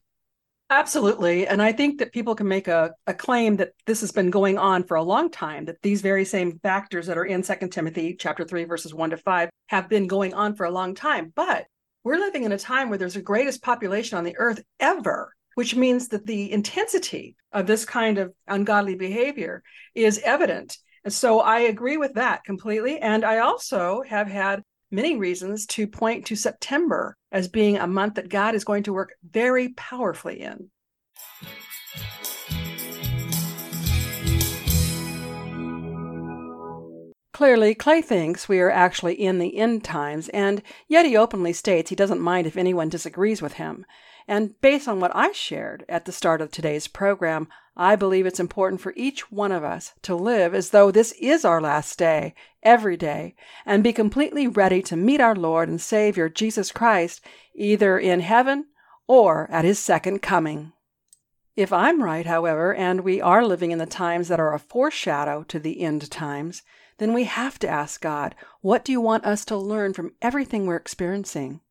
Absolutely. 0.69 1.47
And 1.47 1.61
I 1.61 1.71
think 1.71 1.99
that 1.99 2.11
people 2.11 2.35
can 2.35 2.47
make 2.47 2.67
a, 2.67 2.93
a 3.05 3.13
claim 3.13 3.55
that 3.57 3.71
this 3.85 4.01
has 4.01 4.11
been 4.11 4.29
going 4.29 4.57
on 4.57 4.83
for 4.83 4.95
a 4.95 5.03
long 5.03 5.29
time, 5.31 5.63
that 5.65 5.81
these 5.81 6.01
very 6.01 6.25
same 6.25 6.59
factors 6.59 7.07
that 7.07 7.17
are 7.17 7.23
in 7.25 7.41
Second 7.41 7.69
Timothy 7.69 8.15
chapter 8.19 8.43
3, 8.43 8.65
verses 8.65 8.93
1 8.93 9.11
to 9.11 9.17
5 9.17 9.49
have 9.67 9.87
been 9.87 10.07
going 10.07 10.33
on 10.33 10.55
for 10.55 10.65
a 10.65 10.71
long 10.71 10.93
time. 10.93 11.31
But 11.33 11.67
we're 12.03 12.17
living 12.17 12.43
in 12.43 12.51
a 12.51 12.57
time 12.59 12.89
where 12.89 12.97
there's 12.97 13.13
the 13.13 13.21
greatest 13.21 13.63
population 13.63 14.17
on 14.17 14.25
the 14.25 14.35
earth 14.37 14.61
ever, 14.81 15.33
which 15.55 15.73
means 15.75 16.09
that 16.09 16.25
the 16.25 16.51
intensity 16.51 17.37
of 17.53 17.65
this 17.65 17.85
kind 17.85 18.17
of 18.17 18.33
ungodly 18.47 18.95
behavior 18.95 19.63
is 19.95 20.19
evident. 20.25 20.77
And 21.05 21.13
so 21.13 21.39
I 21.39 21.59
agree 21.59 21.95
with 21.95 22.15
that 22.15 22.43
completely. 22.43 22.99
And 22.99 23.23
I 23.23 23.37
also 23.39 24.03
have 24.05 24.27
had 24.27 24.63
many 24.91 25.17
reasons 25.17 25.65
to 25.67 25.87
point 25.87 26.25
to 26.25 26.35
September 26.35 27.17
as 27.31 27.47
being 27.47 27.77
a 27.77 27.87
month 27.87 28.15
that 28.15 28.29
God 28.29 28.55
is 28.55 28.63
going 28.63 28.83
to 28.83 28.93
work 28.93 29.13
very 29.29 29.69
powerfully 29.69 30.41
in. 30.41 30.69
Clearly, 37.37 37.75
Clay 37.75 38.01
thinks 38.01 38.49
we 38.49 38.59
are 38.59 38.71
actually 38.71 39.13
in 39.13 39.37
the 39.37 39.57
end 39.57 39.83
times, 39.83 40.27
and 40.29 40.63
yet 40.87 41.05
he 41.05 41.15
openly 41.15 41.53
states 41.53 41.91
he 41.91 41.95
doesn't 41.95 42.19
mind 42.19 42.47
if 42.47 42.57
anyone 42.57 42.89
disagrees 42.89 43.43
with 43.43 43.53
him. 43.53 43.85
And 44.27 44.59
based 44.59 44.87
on 44.87 44.99
what 44.99 45.15
I 45.15 45.31
shared 45.33 45.85
at 45.87 46.05
the 46.05 46.11
start 46.11 46.41
of 46.41 46.49
today's 46.49 46.87
program, 46.87 47.47
I 47.79 47.95
believe 47.95 48.25
it's 48.25 48.39
important 48.39 48.81
for 48.81 48.91
each 48.95 49.31
one 49.31 49.51
of 49.51 49.63
us 49.63 49.93
to 50.01 50.15
live 50.15 50.55
as 50.55 50.71
though 50.71 50.89
this 50.89 51.11
is 51.21 51.45
our 51.45 51.61
last 51.61 51.99
day, 51.99 52.33
every 52.63 52.97
day, 52.97 53.35
and 53.67 53.83
be 53.83 53.93
completely 53.93 54.47
ready 54.47 54.81
to 54.81 54.95
meet 54.95 55.21
our 55.21 55.35
Lord 55.35 55.69
and 55.69 55.79
Savior 55.79 56.27
Jesus 56.27 56.71
Christ 56.71 57.21
either 57.53 57.99
in 57.99 58.21
heaven 58.21 58.65
or 59.05 59.47
at 59.51 59.63
his 59.63 59.77
second 59.77 60.23
coming. 60.23 60.73
If 61.55 61.71
I'm 61.71 62.01
right, 62.01 62.25
however, 62.25 62.73
and 62.73 63.01
we 63.01 63.21
are 63.21 63.45
living 63.45 63.69
in 63.69 63.77
the 63.77 63.85
times 63.85 64.27
that 64.29 64.39
are 64.39 64.55
a 64.55 64.59
foreshadow 64.59 65.43
to 65.43 65.59
the 65.59 65.81
end 65.81 66.09
times, 66.09 66.63
then 66.97 67.13
we 67.13 67.25
have 67.25 67.59
to 67.59 67.69
ask 67.69 68.01
God, 68.01 68.33
what 68.61 68.83
do 68.83 68.91
you 68.91 69.01
want 69.01 69.23
us 69.23 69.45
to 69.45 69.55
learn 69.55 69.93
from 69.93 70.13
everything 70.19 70.65
we're 70.65 70.77
experiencing? 70.77 71.61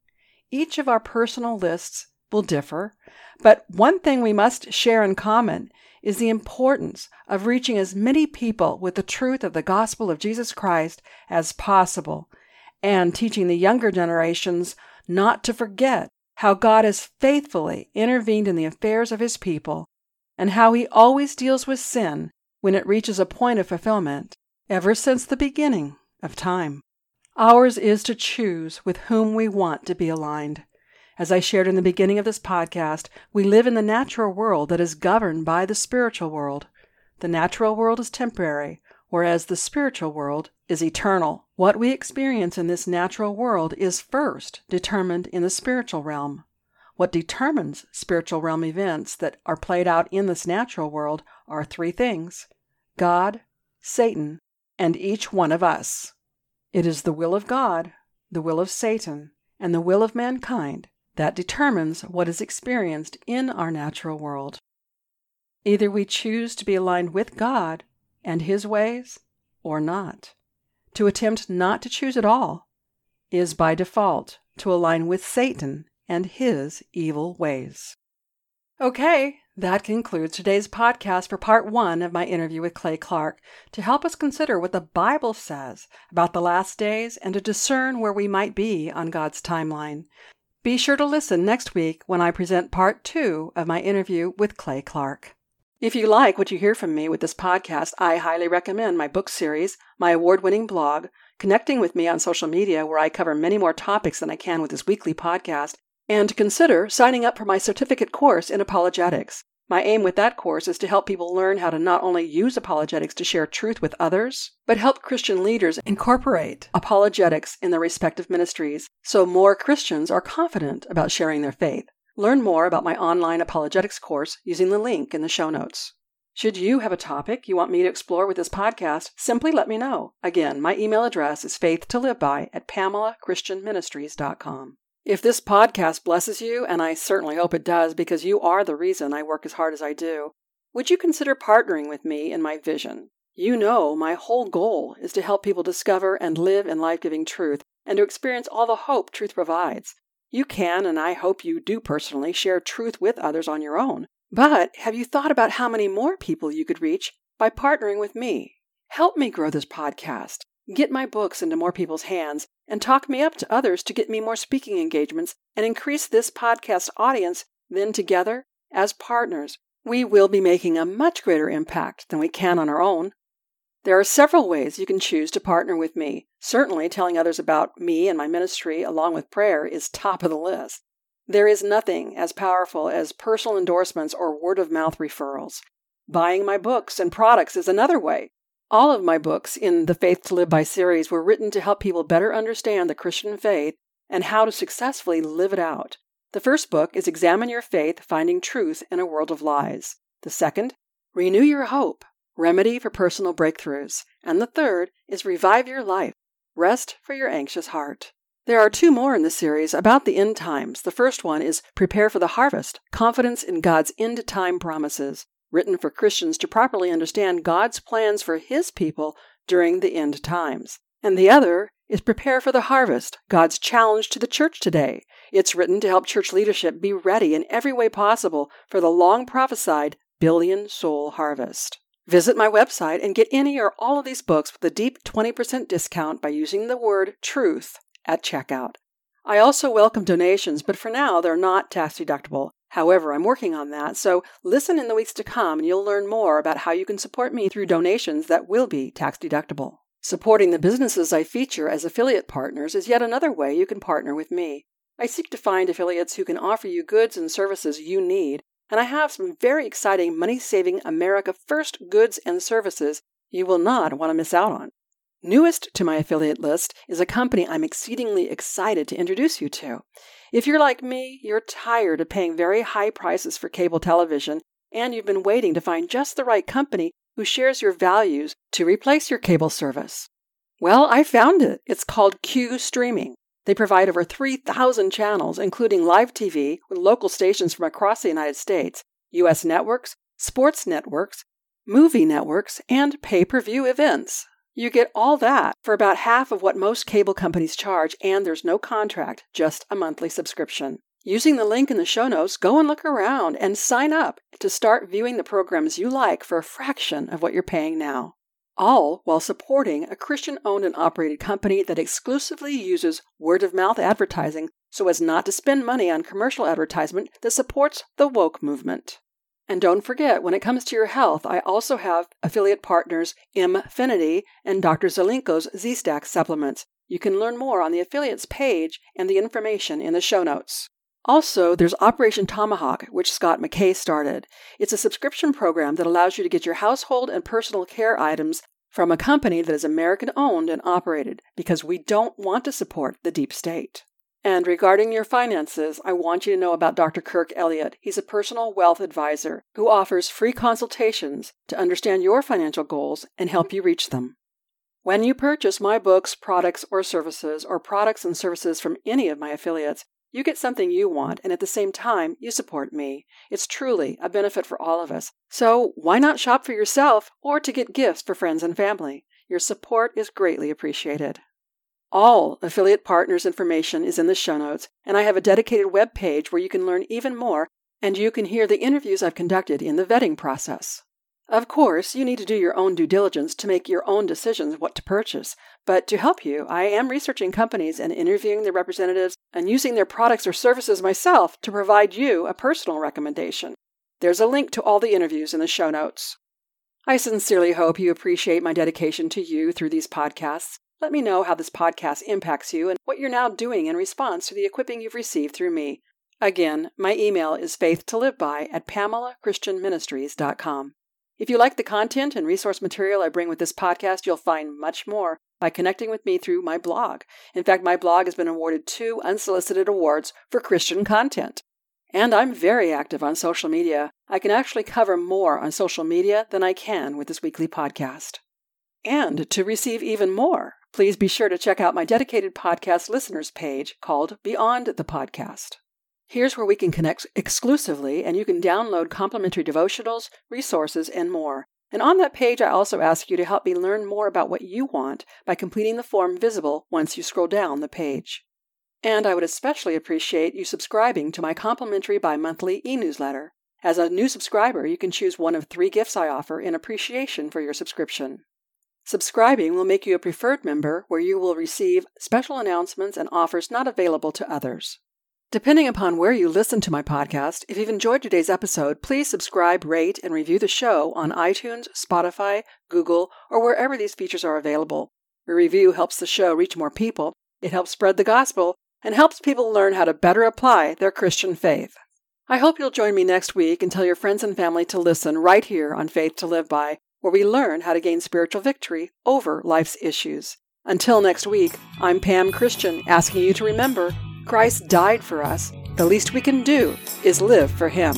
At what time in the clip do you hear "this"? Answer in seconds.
32.26-32.38, 42.66-42.86, 50.26-50.46, 97.20-97.34, 104.72-104.88, 128.36-128.48, 135.22-135.40, 159.50-159.64, 166.06-166.30, 401.34-401.48, 413.38-413.54, 427.08-427.22